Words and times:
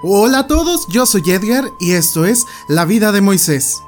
Hola 0.00 0.40
a 0.40 0.46
todos, 0.46 0.86
yo 0.86 1.06
soy 1.06 1.22
Edgar 1.26 1.72
y 1.80 1.94
esto 1.94 2.24
es 2.24 2.46
La 2.68 2.84
vida 2.84 3.10
de 3.10 3.20
Moisés. 3.20 3.82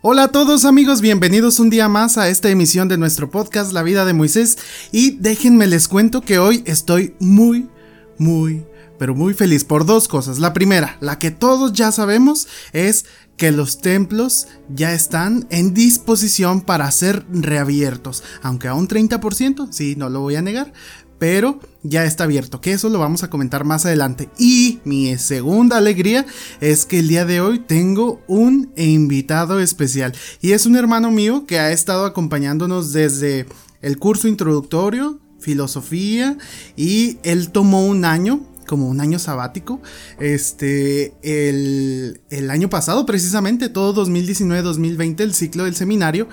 Hola 0.00 0.22
a 0.22 0.28
todos 0.28 0.64
amigos, 0.64 1.02
bienvenidos 1.02 1.60
un 1.60 1.68
día 1.68 1.90
más 1.90 2.16
a 2.16 2.30
esta 2.30 2.48
emisión 2.48 2.88
de 2.88 2.96
nuestro 2.96 3.30
podcast 3.30 3.74
La 3.74 3.82
vida 3.82 4.06
de 4.06 4.14
Moisés 4.14 4.56
y 4.92 5.18
déjenme 5.18 5.66
les 5.66 5.88
cuento 5.88 6.22
que 6.22 6.38
hoy 6.38 6.62
estoy 6.64 7.14
muy, 7.18 7.68
muy, 8.16 8.64
pero 8.98 9.14
muy 9.14 9.34
feliz 9.34 9.64
por 9.64 9.86
dos 9.86 10.08
cosas. 10.08 10.38
La 10.38 10.52
primera, 10.52 10.96
la 11.00 11.18
que 11.18 11.30
todos 11.30 11.72
ya 11.72 11.92
sabemos, 11.92 12.48
es 12.72 13.06
que 13.36 13.52
los 13.52 13.80
templos 13.80 14.48
ya 14.68 14.92
están 14.92 15.46
en 15.50 15.72
disposición 15.72 16.60
para 16.60 16.90
ser 16.90 17.24
reabiertos, 17.30 18.24
aunque 18.42 18.68
a 18.68 18.74
un 18.74 18.88
30%, 18.88 19.68
sí, 19.70 19.94
no 19.96 20.10
lo 20.10 20.20
voy 20.20 20.34
a 20.34 20.42
negar, 20.42 20.72
pero 21.18 21.60
ya 21.82 22.04
está 22.04 22.24
abierto, 22.24 22.60
que 22.60 22.72
eso 22.72 22.88
lo 22.88 22.98
vamos 22.98 23.22
a 23.22 23.30
comentar 23.30 23.64
más 23.64 23.86
adelante. 23.86 24.28
Y 24.38 24.80
mi 24.84 25.16
segunda 25.18 25.76
alegría 25.76 26.26
es 26.60 26.86
que 26.86 27.00
el 27.00 27.08
día 27.08 27.24
de 27.24 27.40
hoy 27.40 27.58
tengo 27.58 28.22
un 28.26 28.72
invitado 28.76 29.60
especial 29.60 30.14
y 30.40 30.52
es 30.52 30.66
un 30.66 30.76
hermano 30.76 31.10
mío 31.10 31.44
que 31.46 31.58
ha 31.58 31.72
estado 31.72 32.04
acompañándonos 32.04 32.92
desde 32.92 33.46
el 33.82 33.98
curso 33.98 34.28
introductorio, 34.28 35.20
filosofía 35.40 36.36
y 36.76 37.18
él 37.22 37.50
tomó 37.50 37.86
un 37.86 38.04
año 38.04 38.40
como 38.68 38.86
un 38.86 39.00
año 39.00 39.18
sabático. 39.18 39.80
Este, 40.20 41.14
el, 41.22 42.20
el 42.30 42.50
año 42.50 42.70
pasado, 42.70 43.04
precisamente, 43.04 43.68
todo 43.68 44.06
2019-2020, 44.06 45.20
el 45.22 45.34
ciclo 45.34 45.64
del 45.64 45.74
seminario, 45.74 46.28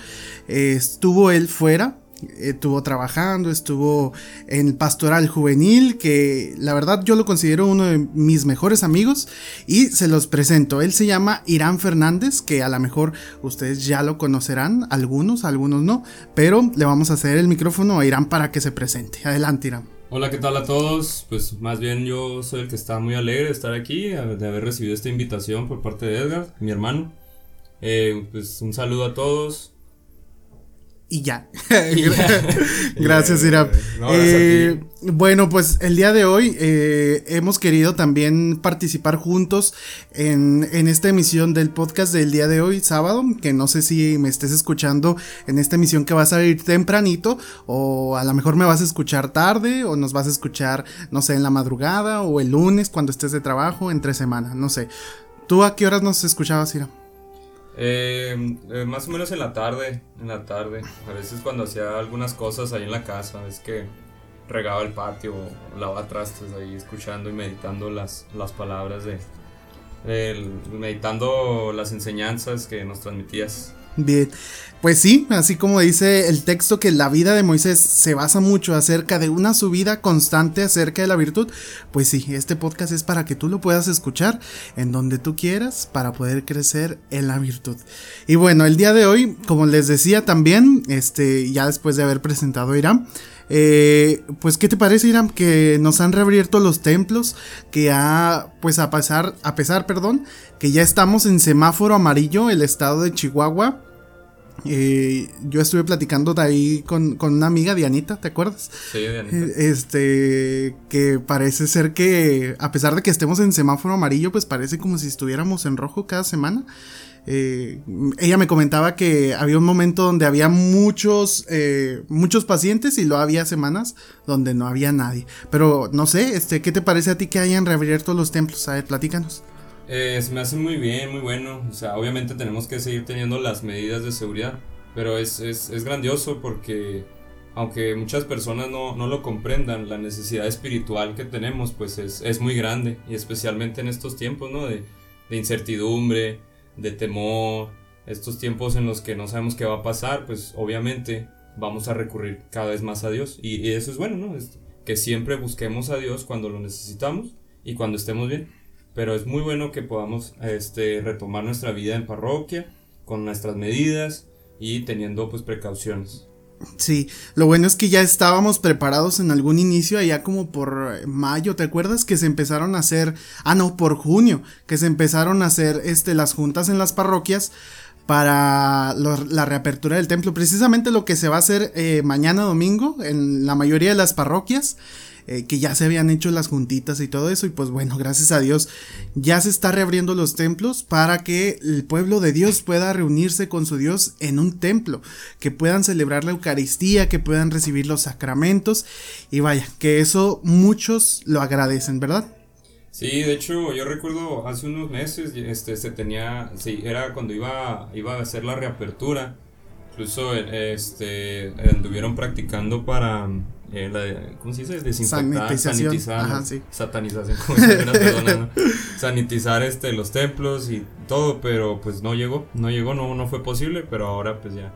estuvo 0.48 1.32
él 1.32 1.48
fuera 1.48 1.96
estuvo 2.38 2.82
trabajando, 2.84 3.50
estuvo 3.50 4.14
en 4.48 4.76
pastoral 4.76 5.28
juvenil, 5.28 5.98
que 5.98 6.56
la 6.58 6.74
verdad 6.74 7.04
yo 7.04 7.16
lo 7.16 7.26
considero 7.26 7.68
uno 7.68 7.86
de 7.86 7.98
mis 7.98 8.46
mejores 8.46 8.84
amigos 8.84 9.28
y 9.68 9.88
se 9.88 10.08
los 10.08 10.28
presento. 10.28 10.82
Él 10.82 10.94
se 10.94 11.06
llama 11.06 11.44
Irán 11.46 11.80
Fernández, 11.80 12.42
que 12.42 12.64
a 12.64 12.70
lo 12.70 12.80
mejor 12.80 13.14
ustedes 13.42 13.86
ya 13.86 14.04
lo 14.04 14.18
conocerán, 14.18 14.88
algunos, 14.90 15.46
algunos 15.46 15.84
no, 15.84 16.04
pero 16.34 16.72
le 16.76 16.86
vamos 16.86 17.12
a 17.12 17.16
hacer 17.16 17.38
el 17.38 17.48
micrófono 17.48 18.00
a 18.00 18.06
Irán 18.06 18.26
para 18.26 18.52
que 18.52 18.62
se 18.62 18.72
presente. 18.72 19.20
Adelante, 19.24 19.68
Irán. 19.68 19.95
Hola, 20.12 20.30
¿qué 20.30 20.38
tal 20.38 20.56
a 20.56 20.64
todos? 20.66 21.26
Pues 21.30 21.60
más 21.60 21.80
bien 21.80 22.06
yo 22.06 22.44
soy 22.44 22.62
el 22.62 22.68
que 22.68 22.76
está 22.76 23.00
muy 23.00 23.16
alegre 23.16 23.46
de 23.46 23.52
estar 23.52 23.74
aquí, 23.74 24.10
de 24.10 24.48
haber 24.48 24.64
recibido 24.64 24.94
esta 24.94 25.10
invitación 25.10 25.68
por 25.68 25.82
parte 25.82 26.06
de 26.06 26.18
Edgar, 26.20 26.56
mi 26.60 26.70
hermano. 26.72 27.12
Eh, 27.82 28.28
pues 28.32 28.62
un 28.62 28.74
saludo 28.74 29.06
a 29.06 29.14
todos. 29.16 29.75
Y 31.08 31.22
ya. 31.22 31.48
gracias, 32.96 33.44
Irán. 33.44 33.70
Eh, 34.10 34.84
bueno, 35.04 35.50
pues 35.50 35.78
el 35.82 35.96
día 35.96 36.12
de 36.14 36.26
hoy 36.26 36.58
eh, 36.60 37.24
hemos 37.28 37.60
querido 37.60 37.94
también 37.94 38.60
participar 38.60 39.16
juntos 39.16 39.76
en, 40.14 40.68
en, 40.72 40.88
esta 40.88 41.10
emisión 41.10 41.54
del 41.54 41.70
podcast 41.70 42.12
del 42.12 42.32
día 42.32 42.48
de 42.48 42.62
hoy, 42.62 42.80
sábado, 42.80 43.24
que 43.40 43.54
no 43.54 43.68
sé 43.68 43.84
si 43.84 44.18
me 44.18 44.30
estés 44.30 44.52
escuchando 44.52 45.16
en 45.46 45.60
esta 45.60 45.76
emisión 45.76 46.06
que 46.06 46.16
va 46.16 46.24
a 46.24 46.26
salir 46.26 46.64
tempranito 46.64 47.38
o 47.68 48.18
a 48.18 48.24
lo 48.24 48.34
mejor 48.34 48.56
me 48.56 48.66
vas 48.66 48.82
a 48.82 48.86
escuchar 48.86 49.30
tarde 49.30 49.84
o 49.84 49.96
nos 49.96 50.12
vas 50.12 50.26
a 50.26 50.32
escuchar, 50.32 50.86
no 51.12 51.22
sé, 51.22 51.36
en 51.36 51.44
la 51.44 51.52
madrugada 51.52 52.24
o 52.24 52.40
el 52.40 52.50
lunes 52.50 52.90
cuando 52.90 53.12
estés 53.12 53.32
de 53.32 53.42
trabajo, 53.42 53.92
entre 53.92 54.16
semana, 54.16 54.56
no 54.56 54.70
sé. 54.70 54.88
¿Tú 55.48 55.64
a 55.64 55.76
qué 55.76 55.86
horas 55.86 56.02
nos 56.02 56.24
escuchabas, 56.24 56.74
Irán? 56.74 57.05
Eh, 57.78 58.58
eh, 58.72 58.86
más 58.86 59.08
o 59.08 59.12
menos 59.12 59.32
en 59.32 59.40
la 59.40 59.54
tarde, 59.54 60.02
en 60.20 60.28
la 60.28 60.46
tarde. 60.46 60.82
A 61.10 61.14
veces 61.14 61.42
cuando 61.42 61.64
hacía 61.64 62.00
algunas 62.00 62.34
cosas 62.34 62.74
ahí 62.74 62.84
en 62.84 62.92
la 62.92 63.04
casa, 63.04 63.46
es 63.48 63.60
que 63.60 63.86
regaba 64.48 64.82
el 64.82 64.94
patio, 64.94 65.34
lavaba 65.78 66.08
trastes 66.08 66.54
ahí 66.54 66.76
escuchando 66.76 67.30
y 67.30 67.34
meditando 67.34 67.90
las, 67.90 68.28
las 68.36 68.52
palabras 68.52 69.04
de, 69.04 69.20
meditando 70.72 71.74
las 71.74 71.92
enseñanzas 71.92 72.68
que 72.68 72.86
nos 72.86 73.02
transmitías. 73.02 73.76
Bien, 73.98 74.30
pues 74.82 75.00
sí, 75.00 75.26
así 75.30 75.56
como 75.56 75.80
dice 75.80 76.28
el 76.30 76.44
texto 76.44 76.80
que 76.80 76.92
la 76.92 77.10
vida 77.10 77.34
de 77.34 77.44
Moisés 77.44 77.80
se 77.80 78.14
basa 78.14 78.40
mucho 78.40 78.76
acerca 78.76 79.20
de 79.20 79.30
una 79.30 79.54
subida 79.54 80.02
constante 80.02 80.62
acerca 80.62 81.02
de 81.02 81.08
la 81.08 81.16
virtud, 81.16 81.48
pues 81.92 82.10
sí, 82.10 82.26
este 82.30 82.56
podcast 82.56 82.92
es 82.92 83.04
para 83.04 83.26
que 83.26 83.36
tú 83.36 83.48
lo 83.48 83.62
puedas 83.62 83.88
escuchar 83.88 84.40
en 84.76 84.92
donde 84.92 85.18
tú 85.18 85.36
quieras 85.36 85.90
para 85.92 86.14
poder 86.14 86.46
crecer 86.46 87.00
en 87.10 87.28
la 87.28 87.40
virtud. 87.40 87.78
Y 88.28 88.36
bueno, 88.36 88.66
el 88.66 88.78
día 88.78 88.94
de 88.94 89.06
hoy, 89.06 89.38
como 89.48 89.66
les 89.66 89.88
decía 89.88 90.26
también, 90.26 90.84
este, 90.88 91.52
ya 91.52 91.66
después 91.66 91.96
de 91.96 92.04
haber 92.04 92.22
presentado 92.22 92.74
a 92.74 92.78
Irán, 92.78 93.08
eh, 93.50 94.24
pues, 94.40 94.58
¿qué 94.58 94.68
te 94.68 94.78
parece, 94.78 95.08
Irán? 95.08 95.30
Que 95.30 95.78
nos 95.80 96.02
han 96.02 96.12
reabierto 96.12 96.60
los 96.60 96.82
templos, 96.82 97.36
que 97.72 97.92
ha, 97.92 98.54
pues, 98.62 98.80
a 98.80 98.90
pesar, 98.90 99.36
a 99.44 99.56
pesar, 99.56 99.86
perdón, 99.86 100.26
que 100.60 100.72
ya 100.72 100.82
estamos 100.82 101.26
en 101.26 101.40
semáforo 101.40 101.96
amarillo, 101.96 102.50
el 102.50 102.62
estado 102.62 103.02
de 103.02 103.14
Chihuahua. 103.14 103.85
Eh, 104.64 105.30
yo 105.50 105.62
estuve 105.62 105.84
platicando 105.84 106.34
de 106.34 106.42
ahí 106.42 106.84
con, 106.86 107.18
una 107.20 107.48
amiga, 107.48 107.76
Dianita, 107.76 108.18
¿te 108.18 108.30
acuerdas? 108.30 108.72
Sí, 108.92 109.00
Dianita. 109.00 109.36
Eh, 109.36 109.54
este, 109.70 110.76
que 110.90 111.20
parece 111.20 111.68
ser 111.68 111.94
que, 111.94 112.56
a 112.60 112.72
pesar 112.72 112.96
de 112.96 113.02
que 113.02 113.12
estemos 113.12 113.40
en 113.40 113.52
semáforo 113.52 113.94
amarillo, 113.94 114.32
pues 114.32 114.46
parece 114.46 114.78
como 114.78 114.98
si 114.98 115.08
estuviéramos 115.08 115.66
en 115.66 115.78
rojo 115.78 116.08
cada 116.08 116.24
semana. 116.24 116.66
Eh, 117.28 117.82
ella 118.20 118.38
me 118.38 118.46
comentaba 118.46 118.96
que 118.96 119.34
había 119.34 119.58
un 119.58 119.64
momento 119.64 120.04
donde 120.04 120.26
había 120.26 120.48
muchos, 120.48 121.46
eh, 121.50 122.04
muchos 122.08 122.46
pacientes 122.46 122.98
y 122.98 123.06
lo 123.06 123.18
había 123.18 123.46
semanas 123.46 123.96
donde 124.28 124.54
no 124.54 124.68
había 124.68 124.92
nadie. 124.92 125.26
Pero 125.50 125.90
no 125.92 126.06
sé, 126.06 126.36
este, 126.36 126.62
¿qué 126.62 126.72
te 126.72 126.82
parece 126.82 127.12
a 127.12 127.18
ti 127.18 127.28
que 127.28 127.40
hayan 127.40 127.66
reabierto 127.66 128.14
los 128.14 128.32
templos? 128.32 128.68
A 128.68 128.74
ver, 128.74 128.86
platícanos. 128.86 129.44
Eh, 129.88 130.20
se 130.22 130.34
me 130.34 130.42
hace 130.42 130.56
muy 130.56 130.78
bien, 130.78 131.12
muy 131.12 131.22
bueno. 131.22 131.64
O 131.70 131.74
sea, 131.74 131.98
obviamente 131.98 132.36
tenemos 132.36 132.68
que 132.68 132.80
seguir 132.80 133.06
teniendo 133.06 133.40
las 133.40 133.64
medidas 133.64 134.04
de 134.04 134.12
seguridad, 134.12 134.60
pero 134.94 135.18
es, 135.18 135.40
es, 135.40 135.70
es 135.70 135.84
grandioso 135.84 136.42
porque 136.42 137.06
aunque 137.54 137.96
muchas 137.96 138.26
personas 138.26 138.70
no, 138.70 138.96
no, 138.96 139.08
lo 139.08 139.22
comprendan, 139.22 139.88
la 139.88 139.98
necesidad 139.98 140.46
espiritual 140.46 141.16
que 141.16 141.24
tenemos 141.24 141.72
pues 141.72 141.98
es, 142.00 142.22
es 142.22 142.42
muy 142.42 142.54
grande 142.54 142.98
y 143.08 143.16
especialmente 143.16 143.80
en 143.80 143.88
estos 143.88 144.18
tiempos 144.18 144.52
¿no? 144.52 144.68
de, 144.68 144.84
de 145.30 145.38
incertidumbre, 145.38 146.42
de 146.76 146.92
temor, 146.92 147.70
estos 148.06 148.38
tiempos 148.40 148.76
en 148.76 148.86
los 148.86 149.02
que 149.02 149.16
no 149.16 149.28
sabemos 149.28 149.56
qué 149.56 149.66
va 149.66 149.76
a 149.76 149.84
pasar, 149.84 150.26
pues 150.26 150.54
obviamente 150.58 151.30
vamos 151.58 151.88
a 151.88 151.94
recurrir 151.94 152.42
cada 152.52 152.72
vez 152.72 152.82
más 152.82 153.04
a 153.04 153.10
Dios. 153.10 153.40
Y, 153.42 153.72
eso 153.72 153.92
es 153.92 153.98
bueno, 153.98 154.18
¿no? 154.18 154.36
que 154.86 154.98
siempre 154.98 155.36
busquemos 155.36 155.90
a 155.90 155.98
Dios 155.98 156.26
cuando 156.26 156.50
lo 156.50 156.60
necesitamos 156.60 157.36
y 157.64 157.74
cuando 157.74 157.98
estemos 157.98 158.30
bien. 158.30 158.50
Pero 158.96 159.14
es 159.14 159.26
muy 159.28 159.42
bueno 159.42 159.72
que 159.72 159.84
podamos 159.84 160.34
este, 160.42 161.02
retomar 161.02 161.44
nuestra 161.44 161.72
vida 161.72 161.96
en 161.96 162.08
parroquia 162.08 162.74
con 163.04 163.26
nuestras 163.26 163.56
medidas 163.56 164.28
y 164.60 164.82
teniendo 164.82 165.30
pues 165.30 165.44
precauciones. 165.44 166.28
Sí, 166.78 167.10
lo 167.36 167.46
bueno 167.46 167.68
es 167.68 167.76
que 167.76 167.90
ya 167.90 168.02
estábamos 168.02 168.60
preparados 168.60 169.20
en 169.20 169.30
algún 169.30 169.60
inicio, 169.60 170.00
allá 170.00 170.24
como 170.24 170.52
por 170.52 171.06
mayo, 171.06 171.56
¿te 171.56 171.64
acuerdas? 171.64 172.06
Que 172.06 172.18
se 172.18 172.26
empezaron 172.26 172.76
a 172.76 172.80
hacer, 172.80 173.14
ah 173.44 173.56
no, 173.56 173.76
por 173.76 173.96
junio, 173.98 174.42
que 174.66 174.78
se 174.78 174.88
empezaron 174.88 175.42
a 175.42 175.48
hacer 175.48 175.82
este, 175.84 176.14
las 176.14 176.34
juntas 176.34 176.70
en 176.70 176.78
las 176.78 176.94
parroquias 176.94 177.52
para 178.06 178.94
la 178.94 179.46
reapertura 179.46 179.98
del 179.98 180.08
templo. 180.08 180.34
Precisamente 180.34 180.92
lo 180.92 181.06
que 181.06 181.16
se 181.16 181.28
va 181.28 181.38
a 181.38 181.40
hacer 181.40 181.72
eh, 181.76 182.02
mañana 182.04 182.44
domingo 182.44 182.98
en 183.04 183.46
la 183.46 183.56
mayoría 183.56 183.90
de 183.90 183.96
las 183.96 184.14
parroquias 184.14 184.78
eh, 185.28 185.46
que 185.46 185.60
ya 185.60 185.74
se 185.74 185.86
habían 185.86 186.10
hecho 186.10 186.30
las 186.32 186.48
juntitas 186.48 187.00
y 187.00 187.08
todo 187.08 187.30
eso. 187.30 187.46
Y 187.46 187.50
pues 187.50 187.70
bueno, 187.70 187.98
gracias 188.00 188.32
a 188.32 188.40
Dios 188.40 188.70
ya 189.16 189.40
se 189.42 189.50
está 189.50 189.72
reabriendo 189.72 190.14
los 190.14 190.36
templos 190.36 190.84
para 190.84 191.24
que 191.24 191.60
el 191.64 191.84
pueblo 191.86 192.20
de 192.20 192.34
Dios 192.34 192.62
pueda 192.62 192.94
reunirse 192.94 193.50
con 193.50 193.66
su 193.66 193.78
Dios 193.78 194.16
en 194.20 194.40
un 194.40 194.60
templo, 194.60 195.02
que 195.40 195.52
puedan 195.52 195.84
celebrar 195.84 196.24
la 196.24 196.32
Eucaristía, 196.32 197.10
que 197.10 197.20
puedan 197.20 197.52
recibir 197.52 197.88
los 197.88 198.02
sacramentos. 198.02 198.86
Y 199.32 199.40
vaya, 199.40 199.68
que 199.80 200.00
eso 200.00 200.42
muchos 200.44 201.22
lo 201.26 201.42
agradecen, 201.42 202.00
¿verdad? 202.00 202.26
Sí, 202.96 203.08
de 203.24 203.34
hecho, 203.34 203.74
yo 203.74 203.84
recuerdo 203.84 204.48
hace 204.48 204.68
unos 204.68 204.90
meses, 204.90 205.34
este, 205.36 205.76
se 205.76 205.92
tenía, 205.92 206.52
sí, 206.56 206.82
era 206.86 207.14
cuando 207.14 207.34
iba, 207.34 207.90
iba 207.94 208.16
a 208.16 208.22
hacer 208.22 208.46
la 208.46 208.56
reapertura, 208.56 209.36
incluso, 209.92 210.34
este, 210.34 211.54
anduvieron 211.70 212.16
practicando 212.16 212.86
para, 212.86 213.28
eh, 213.74 213.90
la, 213.92 214.38
¿cómo 214.40 214.54
se 214.54 214.62
dice? 214.62 214.80
Desinfectar, 214.80 215.58
sanitizar, 215.58 216.44
satanización, 216.70 218.50
sanitizar 218.98 219.64
este, 219.64 219.92
los 219.94 220.12
templos 220.12 220.70
y 220.70 220.86
todo, 221.08 221.42
pero 221.42 221.82
pues 221.82 222.02
no 222.02 222.14
llegó, 222.14 222.46
no 222.54 222.70
llegó, 222.70 222.94
no, 222.94 223.16
no 223.16 223.28
fue 223.28 223.44
posible, 223.44 223.84
pero 223.90 224.08
ahora 224.08 224.40
pues 224.42 224.54
ya, 224.54 224.72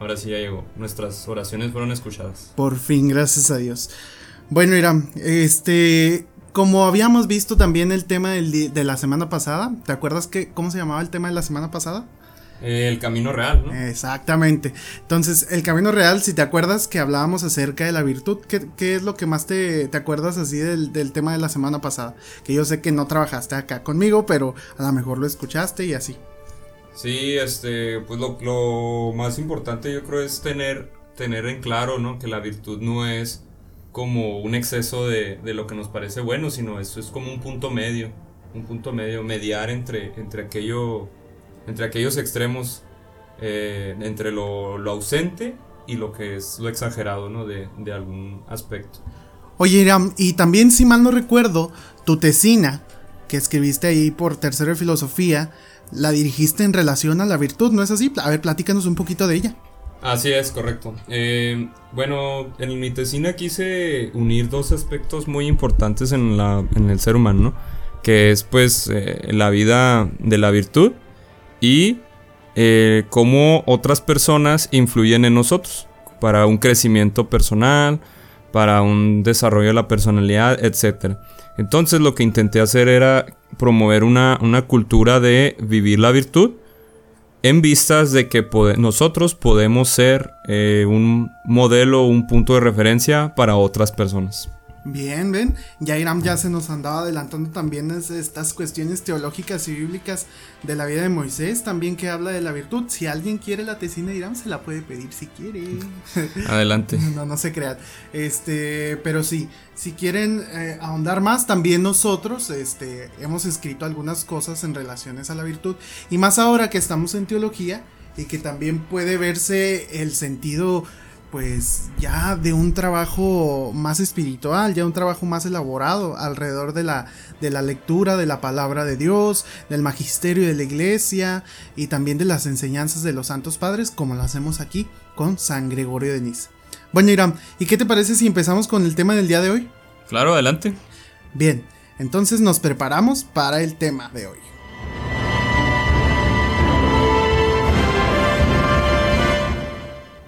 ahora 0.00 0.16
sí 0.16 0.30
ya 0.30 0.38
llegó, 0.38 0.64
nuestras 0.76 1.28
oraciones 1.28 1.72
fueron 1.72 1.92
escuchadas. 1.92 2.52
Por 2.56 2.76
fin, 2.76 3.08
gracias 3.08 3.50
a 3.50 3.58
Dios. 3.58 3.90
Bueno, 4.48 4.76
Irán, 4.76 5.10
este, 5.16 6.26
como 6.52 6.84
habíamos 6.84 7.26
visto 7.26 7.56
también 7.56 7.92
el 7.92 8.06
tema 8.06 8.30
del, 8.30 8.72
de 8.72 8.84
la 8.84 8.96
semana 8.96 9.28
pasada, 9.28 9.74
¿te 9.84 9.92
acuerdas 9.92 10.26
que, 10.26 10.52
cómo 10.52 10.70
se 10.70 10.78
llamaba 10.78 11.00
el 11.00 11.10
tema 11.10 11.28
de 11.28 11.34
la 11.34 11.42
semana 11.42 11.70
pasada? 11.70 12.06
El 12.62 12.98
camino 12.98 13.32
real, 13.32 13.64
¿no? 13.66 13.74
Exactamente. 13.74 14.72
Entonces, 15.00 15.48
el 15.50 15.62
camino 15.62 15.92
real, 15.92 16.22
si 16.22 16.32
te 16.32 16.42
acuerdas 16.42 16.88
que 16.88 16.98
hablábamos 16.98 17.42
acerca 17.42 17.84
de 17.84 17.92
la 17.92 18.02
virtud, 18.02 18.38
¿qué, 18.46 18.94
es 18.94 19.02
lo 19.02 19.14
que 19.14 19.26
más 19.26 19.46
te, 19.46 19.90
acuerdas 19.92 20.38
así 20.38 20.58
del, 20.58 21.12
tema 21.12 21.32
de 21.32 21.38
la 21.38 21.48
semana 21.48 21.80
pasada? 21.80 22.14
Que 22.44 22.54
yo 22.54 22.64
sé 22.64 22.80
que 22.80 22.92
no 22.92 23.06
trabajaste 23.06 23.54
acá 23.54 23.82
conmigo, 23.82 24.26
pero 24.26 24.54
a 24.78 24.82
lo 24.82 24.92
mejor 24.92 25.18
lo 25.18 25.26
escuchaste 25.26 25.84
y 25.84 25.94
así. 25.94 26.16
Sí, 26.94 27.36
este, 27.36 28.00
pues 28.00 28.20
lo, 28.20 29.12
más 29.14 29.38
importante 29.38 29.92
yo 29.92 30.04
creo 30.04 30.22
es 30.22 30.40
tener, 30.40 30.92
tener 31.16 31.46
en 31.46 31.60
claro, 31.60 31.98
¿no? 31.98 32.18
Que 32.18 32.28
la 32.28 32.38
virtud 32.38 32.80
no 32.80 33.06
es 33.06 33.44
como 33.90 34.40
un 34.40 34.54
exceso 34.54 35.08
de, 35.08 35.38
de 35.42 35.54
lo 35.54 35.66
que 35.66 35.74
nos 35.74 35.88
parece 35.88 36.20
bueno, 36.20 36.50
sino 36.50 36.80
eso 36.80 37.00
es 37.00 37.06
como 37.06 37.32
un 37.32 37.40
punto 37.40 37.70
medio, 37.70 38.10
un 38.54 38.64
punto 38.64 38.92
medio, 38.92 39.22
mediar 39.22 39.70
entre, 39.70 40.14
entre 40.16 40.44
aquello 40.44 41.08
entre 41.66 41.84
aquellos 41.84 42.16
extremos, 42.16 42.82
eh, 43.40 43.96
entre 44.00 44.30
lo, 44.32 44.76
ausente 44.90 45.56
y 45.86 45.96
lo 45.96 46.12
que 46.12 46.36
es 46.36 46.58
lo 46.58 46.68
exagerado, 46.68 47.28
¿no? 47.28 47.46
De, 47.46 47.68
algún 47.92 48.42
aspecto. 48.48 49.00
Oye, 49.58 49.78
Iram, 49.78 50.12
y 50.16 50.34
también, 50.34 50.70
si 50.70 50.84
mal 50.84 51.02
no 51.02 51.10
recuerdo, 51.10 51.72
tu 52.04 52.18
tesina, 52.18 52.82
que 53.28 53.36
escribiste 53.36 53.86
ahí 53.86 54.10
por 54.10 54.36
tercero 54.36 54.70
de 54.70 54.76
filosofía, 54.76 55.50
la 55.90 56.10
dirigiste 56.10 56.64
en 56.64 56.72
relación 56.72 57.20
a 57.20 57.26
la 57.26 57.36
virtud, 57.36 57.72
¿no 57.72 57.82
es 57.82 57.90
así? 57.90 58.12
A 58.22 58.30
ver, 58.30 58.40
platícanos 58.40 58.86
un 58.86 58.94
poquito 58.94 59.26
de 59.26 59.36
ella. 59.36 59.56
Así 60.02 60.32
es, 60.32 60.50
correcto. 60.50 60.94
Eh, 61.08 61.68
bueno, 61.92 62.52
en 62.58 62.80
mi 62.80 62.90
tesina 62.90 63.34
quise 63.34 64.10
unir 64.14 64.48
dos 64.48 64.72
aspectos 64.72 65.28
muy 65.28 65.46
importantes 65.46 66.10
en, 66.12 66.36
la, 66.36 66.64
en 66.74 66.90
el 66.90 66.98
ser 66.98 67.14
humano, 67.14 67.40
¿no? 67.40 67.54
Que 68.02 68.32
es 68.32 68.42
pues 68.42 68.90
eh, 68.92 69.28
la 69.30 69.48
vida 69.50 70.10
de 70.18 70.38
la 70.38 70.50
virtud 70.50 70.92
y 71.62 72.00
eh, 72.56 73.04
cómo 73.08 73.62
otras 73.66 74.02
personas 74.02 74.68
influyen 74.72 75.24
en 75.24 75.32
nosotros 75.32 75.88
para 76.20 76.44
un 76.44 76.58
crecimiento 76.58 77.30
personal, 77.30 78.00
para 78.50 78.82
un 78.82 79.22
desarrollo 79.22 79.68
de 79.68 79.74
la 79.74 79.88
personalidad, 79.88 80.62
etc. 80.62 81.16
Entonces 81.56 82.00
lo 82.00 82.14
que 82.14 82.24
intenté 82.24 82.60
hacer 82.60 82.88
era 82.88 83.26
promover 83.58 84.04
una, 84.04 84.38
cultura 84.66 85.20
de 85.20 85.56
vivir 85.60 86.00
la 86.00 86.10
virtud 86.10 86.52
en 87.42 87.62
vistas 87.62 88.12
de 88.12 88.28
que 88.28 88.46
nosotros 88.76 89.34
podemos 89.34 89.88
ser 89.88 90.30
eh, 90.48 90.84
un 90.86 91.30
modelo, 91.44 92.04
un 92.04 92.26
punto 92.26 92.54
de 92.54 92.60
referencia 92.60 93.34
para 93.34 93.56
otras 93.56 93.92
personas. 93.92 94.50
Bien, 94.84 95.30
ven, 95.30 95.54
ya 95.78 95.96
Iram 95.96 96.22
ya 96.22 96.36
se 96.36 96.50
nos 96.50 96.68
andaba 96.68 97.00
adelantando 97.00 97.50
también 97.50 97.90
estas 97.90 98.52
cuestiones 98.52 99.02
teológicas 99.02 99.68
y 99.68 99.74
bíblicas 99.74 100.26
de 100.64 100.74
la 100.74 100.86
vida 100.86 101.02
de 101.02 101.08
Moisés, 101.08 101.62
también 101.62 101.94
que 101.94 102.08
habla 102.08 102.32
de 102.32 102.40
la 102.40 102.50
virtud. 102.50 102.84
Si 102.88 103.06
alguien 103.06 103.38
quiere 103.38 103.62
la 103.62 103.78
tesina 103.78 104.10
de 104.10 104.16
Iram, 104.16 104.34
se 104.34 104.48
la 104.48 104.62
puede 104.62 104.82
pedir 104.82 105.12
si 105.12 105.26
quiere. 105.28 105.62
Adelante. 106.48 106.98
no, 107.14 107.24
no 107.26 107.36
se 107.36 107.52
crean. 107.52 107.78
Este, 108.12 108.96
pero 109.04 109.22
sí, 109.22 109.48
si 109.74 109.92
quieren 109.92 110.42
eh, 110.50 110.78
ahondar 110.80 111.20
más, 111.20 111.46
también 111.46 111.82
nosotros 111.82 112.50
este, 112.50 113.08
hemos 113.20 113.44
escrito 113.44 113.84
algunas 113.84 114.24
cosas 114.24 114.64
en 114.64 114.74
relaciones 114.74 115.30
a 115.30 115.36
la 115.36 115.44
virtud. 115.44 115.76
Y 116.10 116.18
más 116.18 116.40
ahora 116.40 116.70
que 116.70 116.78
estamos 116.78 117.14
en 117.14 117.26
teología 117.26 117.84
y 118.16 118.24
que 118.24 118.38
también 118.38 118.80
puede 118.80 119.16
verse 119.16 120.02
el 120.02 120.12
sentido 120.12 120.84
pues 121.32 121.88
ya 121.98 122.36
de 122.36 122.52
un 122.52 122.74
trabajo 122.74 123.72
más 123.74 124.00
espiritual, 124.00 124.74
ya 124.74 124.84
un 124.84 124.92
trabajo 124.92 125.24
más 125.24 125.46
elaborado 125.46 126.18
alrededor 126.18 126.74
de 126.74 126.84
la, 126.84 127.06
de 127.40 127.50
la 127.50 127.62
lectura 127.62 128.18
de 128.18 128.26
la 128.26 128.42
palabra 128.42 128.84
de 128.84 128.98
Dios, 128.98 129.46
del 129.70 129.80
magisterio 129.80 130.46
de 130.46 130.54
la 130.54 130.62
iglesia 130.62 131.42
y 131.74 131.86
también 131.86 132.18
de 132.18 132.26
las 132.26 132.44
enseñanzas 132.44 133.02
de 133.02 133.14
los 133.14 133.28
santos 133.28 133.56
padres, 133.56 133.90
como 133.90 134.14
lo 134.14 134.22
hacemos 134.22 134.60
aquí 134.60 134.86
con 135.16 135.38
San 135.38 135.70
Gregorio 135.70 136.12
de 136.12 136.20
Niza. 136.20 136.50
Bueno, 136.92 137.10
Iram, 137.10 137.34
¿y 137.58 137.64
qué 137.64 137.78
te 137.78 137.86
parece 137.86 138.14
si 138.14 138.26
empezamos 138.26 138.68
con 138.68 138.84
el 138.84 138.94
tema 138.94 139.14
del 139.14 139.26
día 139.26 139.40
de 139.40 139.50
hoy? 139.50 139.70
Claro, 140.10 140.34
adelante. 140.34 140.74
Bien, 141.32 141.64
entonces 141.98 142.42
nos 142.42 142.60
preparamos 142.60 143.24
para 143.24 143.62
el 143.62 143.76
tema 143.76 144.10
de 144.10 144.26
hoy. 144.26 144.51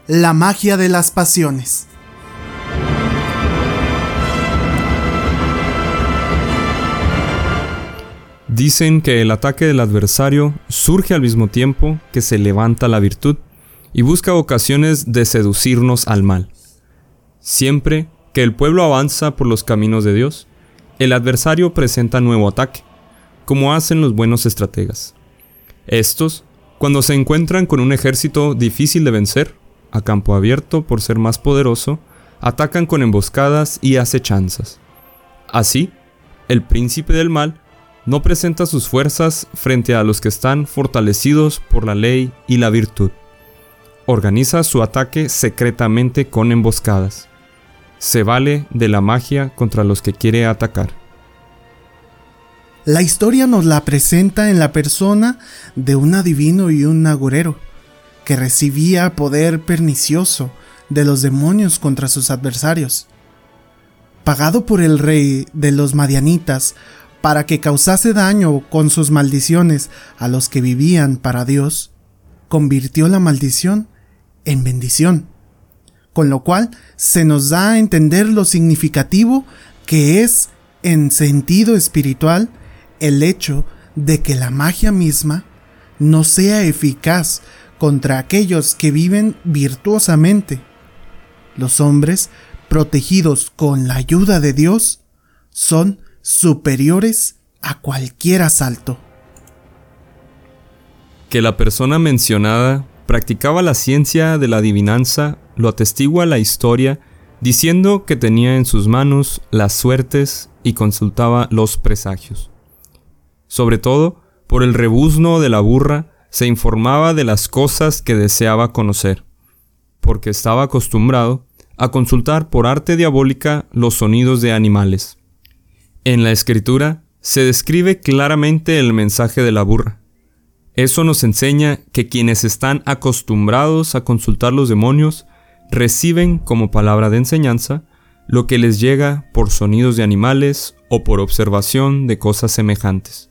La 0.06 0.34
magia 0.34 0.76
de 0.76 0.90
las 0.90 1.10
pasiones. 1.10 1.86
Dicen 8.48 9.00
que 9.00 9.22
el 9.22 9.30
ataque 9.30 9.64
del 9.64 9.80
adversario 9.80 10.52
surge 10.68 11.14
al 11.14 11.22
mismo 11.22 11.48
tiempo 11.48 11.98
que 12.12 12.20
se 12.20 12.36
levanta 12.36 12.86
la 12.86 13.00
virtud 13.00 13.38
y 13.94 14.02
busca 14.02 14.34
ocasiones 14.34 15.10
de 15.10 15.24
seducirnos 15.24 16.06
al 16.06 16.22
mal. 16.22 16.50
Siempre 17.40 18.06
que 18.34 18.42
el 18.42 18.54
pueblo 18.54 18.84
avanza 18.84 19.36
por 19.36 19.46
los 19.46 19.64
caminos 19.64 20.04
de 20.04 20.12
Dios, 20.12 20.46
el 20.98 21.14
adversario 21.14 21.72
presenta 21.72 22.20
nuevo 22.20 22.46
ataque, 22.46 22.82
como 23.46 23.72
hacen 23.72 24.02
los 24.02 24.12
buenos 24.12 24.44
estrategas. 24.44 25.14
Estos, 25.86 26.44
cuando 26.76 27.00
se 27.00 27.14
encuentran 27.14 27.64
con 27.64 27.80
un 27.80 27.94
ejército 27.94 28.52
difícil 28.52 29.04
de 29.04 29.10
vencer, 29.10 29.63
a 29.94 30.02
campo 30.02 30.34
abierto 30.34 30.82
por 30.82 31.00
ser 31.00 31.18
más 31.18 31.38
poderoso, 31.38 32.00
atacan 32.40 32.84
con 32.84 33.00
emboscadas 33.00 33.78
y 33.80 33.96
acechanzas. 33.96 34.80
Así, 35.50 35.92
el 36.48 36.62
príncipe 36.62 37.12
del 37.12 37.30
mal 37.30 37.60
no 38.04 38.20
presenta 38.20 38.66
sus 38.66 38.88
fuerzas 38.88 39.46
frente 39.54 39.94
a 39.94 40.02
los 40.02 40.20
que 40.20 40.28
están 40.28 40.66
fortalecidos 40.66 41.60
por 41.60 41.86
la 41.86 41.94
ley 41.94 42.32
y 42.48 42.58
la 42.58 42.70
virtud. 42.70 43.12
Organiza 44.06 44.64
su 44.64 44.82
ataque 44.82 45.28
secretamente 45.28 46.26
con 46.26 46.50
emboscadas. 46.50 47.28
Se 47.98 48.24
vale 48.24 48.66
de 48.70 48.88
la 48.88 49.00
magia 49.00 49.50
contra 49.54 49.84
los 49.84 50.02
que 50.02 50.12
quiere 50.12 50.44
atacar. 50.44 50.90
La 52.84 53.00
historia 53.00 53.46
nos 53.46 53.64
la 53.64 53.84
presenta 53.84 54.50
en 54.50 54.58
la 54.58 54.72
persona 54.72 55.38
de 55.76 55.94
un 55.94 56.14
adivino 56.14 56.70
y 56.70 56.84
un 56.84 57.06
agorero 57.06 57.56
que 58.24 58.36
recibía 58.36 59.14
poder 59.14 59.60
pernicioso 59.60 60.50
de 60.88 61.04
los 61.04 61.22
demonios 61.22 61.78
contra 61.78 62.08
sus 62.08 62.30
adversarios. 62.30 63.06
Pagado 64.24 64.64
por 64.64 64.80
el 64.80 64.98
rey 64.98 65.46
de 65.52 65.72
los 65.72 65.94
Madianitas 65.94 66.74
para 67.20 67.46
que 67.46 67.60
causase 67.60 68.12
daño 68.12 68.68
con 68.68 68.90
sus 68.90 69.10
maldiciones 69.10 69.90
a 70.18 70.28
los 70.28 70.48
que 70.48 70.60
vivían 70.60 71.16
para 71.16 71.44
Dios, 71.44 71.92
convirtió 72.48 73.08
la 73.08 73.18
maldición 73.18 73.88
en 74.44 74.62
bendición, 74.62 75.26
con 76.12 76.28
lo 76.28 76.44
cual 76.44 76.70
se 76.96 77.24
nos 77.24 77.48
da 77.48 77.72
a 77.72 77.78
entender 77.78 78.28
lo 78.28 78.44
significativo 78.44 79.46
que 79.86 80.22
es 80.22 80.50
en 80.82 81.10
sentido 81.10 81.76
espiritual 81.76 82.50
el 83.00 83.22
hecho 83.22 83.64
de 83.96 84.20
que 84.20 84.34
la 84.34 84.50
magia 84.50 84.92
misma 84.92 85.44
no 85.98 86.24
sea 86.24 86.62
eficaz 86.62 87.40
contra 87.84 88.18
aquellos 88.18 88.74
que 88.74 88.90
viven 88.90 89.36
virtuosamente. 89.44 90.58
Los 91.54 91.82
hombres, 91.82 92.30
protegidos 92.70 93.52
con 93.54 93.88
la 93.88 93.96
ayuda 93.96 94.40
de 94.40 94.54
Dios, 94.54 95.02
son 95.50 96.00
superiores 96.22 97.40
a 97.60 97.82
cualquier 97.82 98.40
asalto. 98.40 98.98
Que 101.28 101.42
la 101.42 101.58
persona 101.58 101.98
mencionada 101.98 102.86
practicaba 103.04 103.60
la 103.60 103.74
ciencia 103.74 104.38
de 104.38 104.48
la 104.48 104.56
adivinanza 104.56 105.36
lo 105.54 105.68
atestigua 105.68 106.24
la 106.24 106.38
historia 106.38 107.00
diciendo 107.42 108.06
que 108.06 108.16
tenía 108.16 108.56
en 108.56 108.64
sus 108.64 108.88
manos 108.88 109.42
las 109.50 109.74
suertes 109.74 110.48
y 110.62 110.72
consultaba 110.72 111.48
los 111.50 111.76
presagios. 111.76 112.50
Sobre 113.46 113.76
todo, 113.76 114.22
por 114.46 114.62
el 114.62 114.72
rebuzno 114.72 115.38
de 115.38 115.50
la 115.50 115.60
burra, 115.60 116.13
se 116.34 116.48
informaba 116.48 117.14
de 117.14 117.22
las 117.22 117.46
cosas 117.46 118.02
que 118.02 118.16
deseaba 118.16 118.72
conocer, 118.72 119.22
porque 120.00 120.30
estaba 120.30 120.64
acostumbrado 120.64 121.46
a 121.76 121.92
consultar 121.92 122.50
por 122.50 122.66
arte 122.66 122.96
diabólica 122.96 123.68
los 123.70 123.94
sonidos 123.94 124.40
de 124.40 124.50
animales. 124.50 125.16
En 126.02 126.24
la 126.24 126.32
escritura 126.32 127.04
se 127.20 127.44
describe 127.44 128.00
claramente 128.00 128.80
el 128.80 128.92
mensaje 128.92 129.42
de 129.42 129.52
la 129.52 129.62
burra. 129.62 130.00
Eso 130.74 131.04
nos 131.04 131.22
enseña 131.22 131.78
que 131.92 132.08
quienes 132.08 132.42
están 132.42 132.82
acostumbrados 132.84 133.94
a 133.94 134.02
consultar 134.02 134.52
los 134.52 134.68
demonios 134.68 135.26
reciben 135.70 136.38
como 136.38 136.72
palabra 136.72 137.10
de 137.10 137.18
enseñanza 137.18 137.84
lo 138.26 138.48
que 138.48 138.58
les 138.58 138.80
llega 138.80 139.30
por 139.32 139.50
sonidos 139.50 139.96
de 139.96 140.02
animales 140.02 140.74
o 140.90 141.04
por 141.04 141.20
observación 141.20 142.08
de 142.08 142.18
cosas 142.18 142.50
semejantes. 142.50 143.30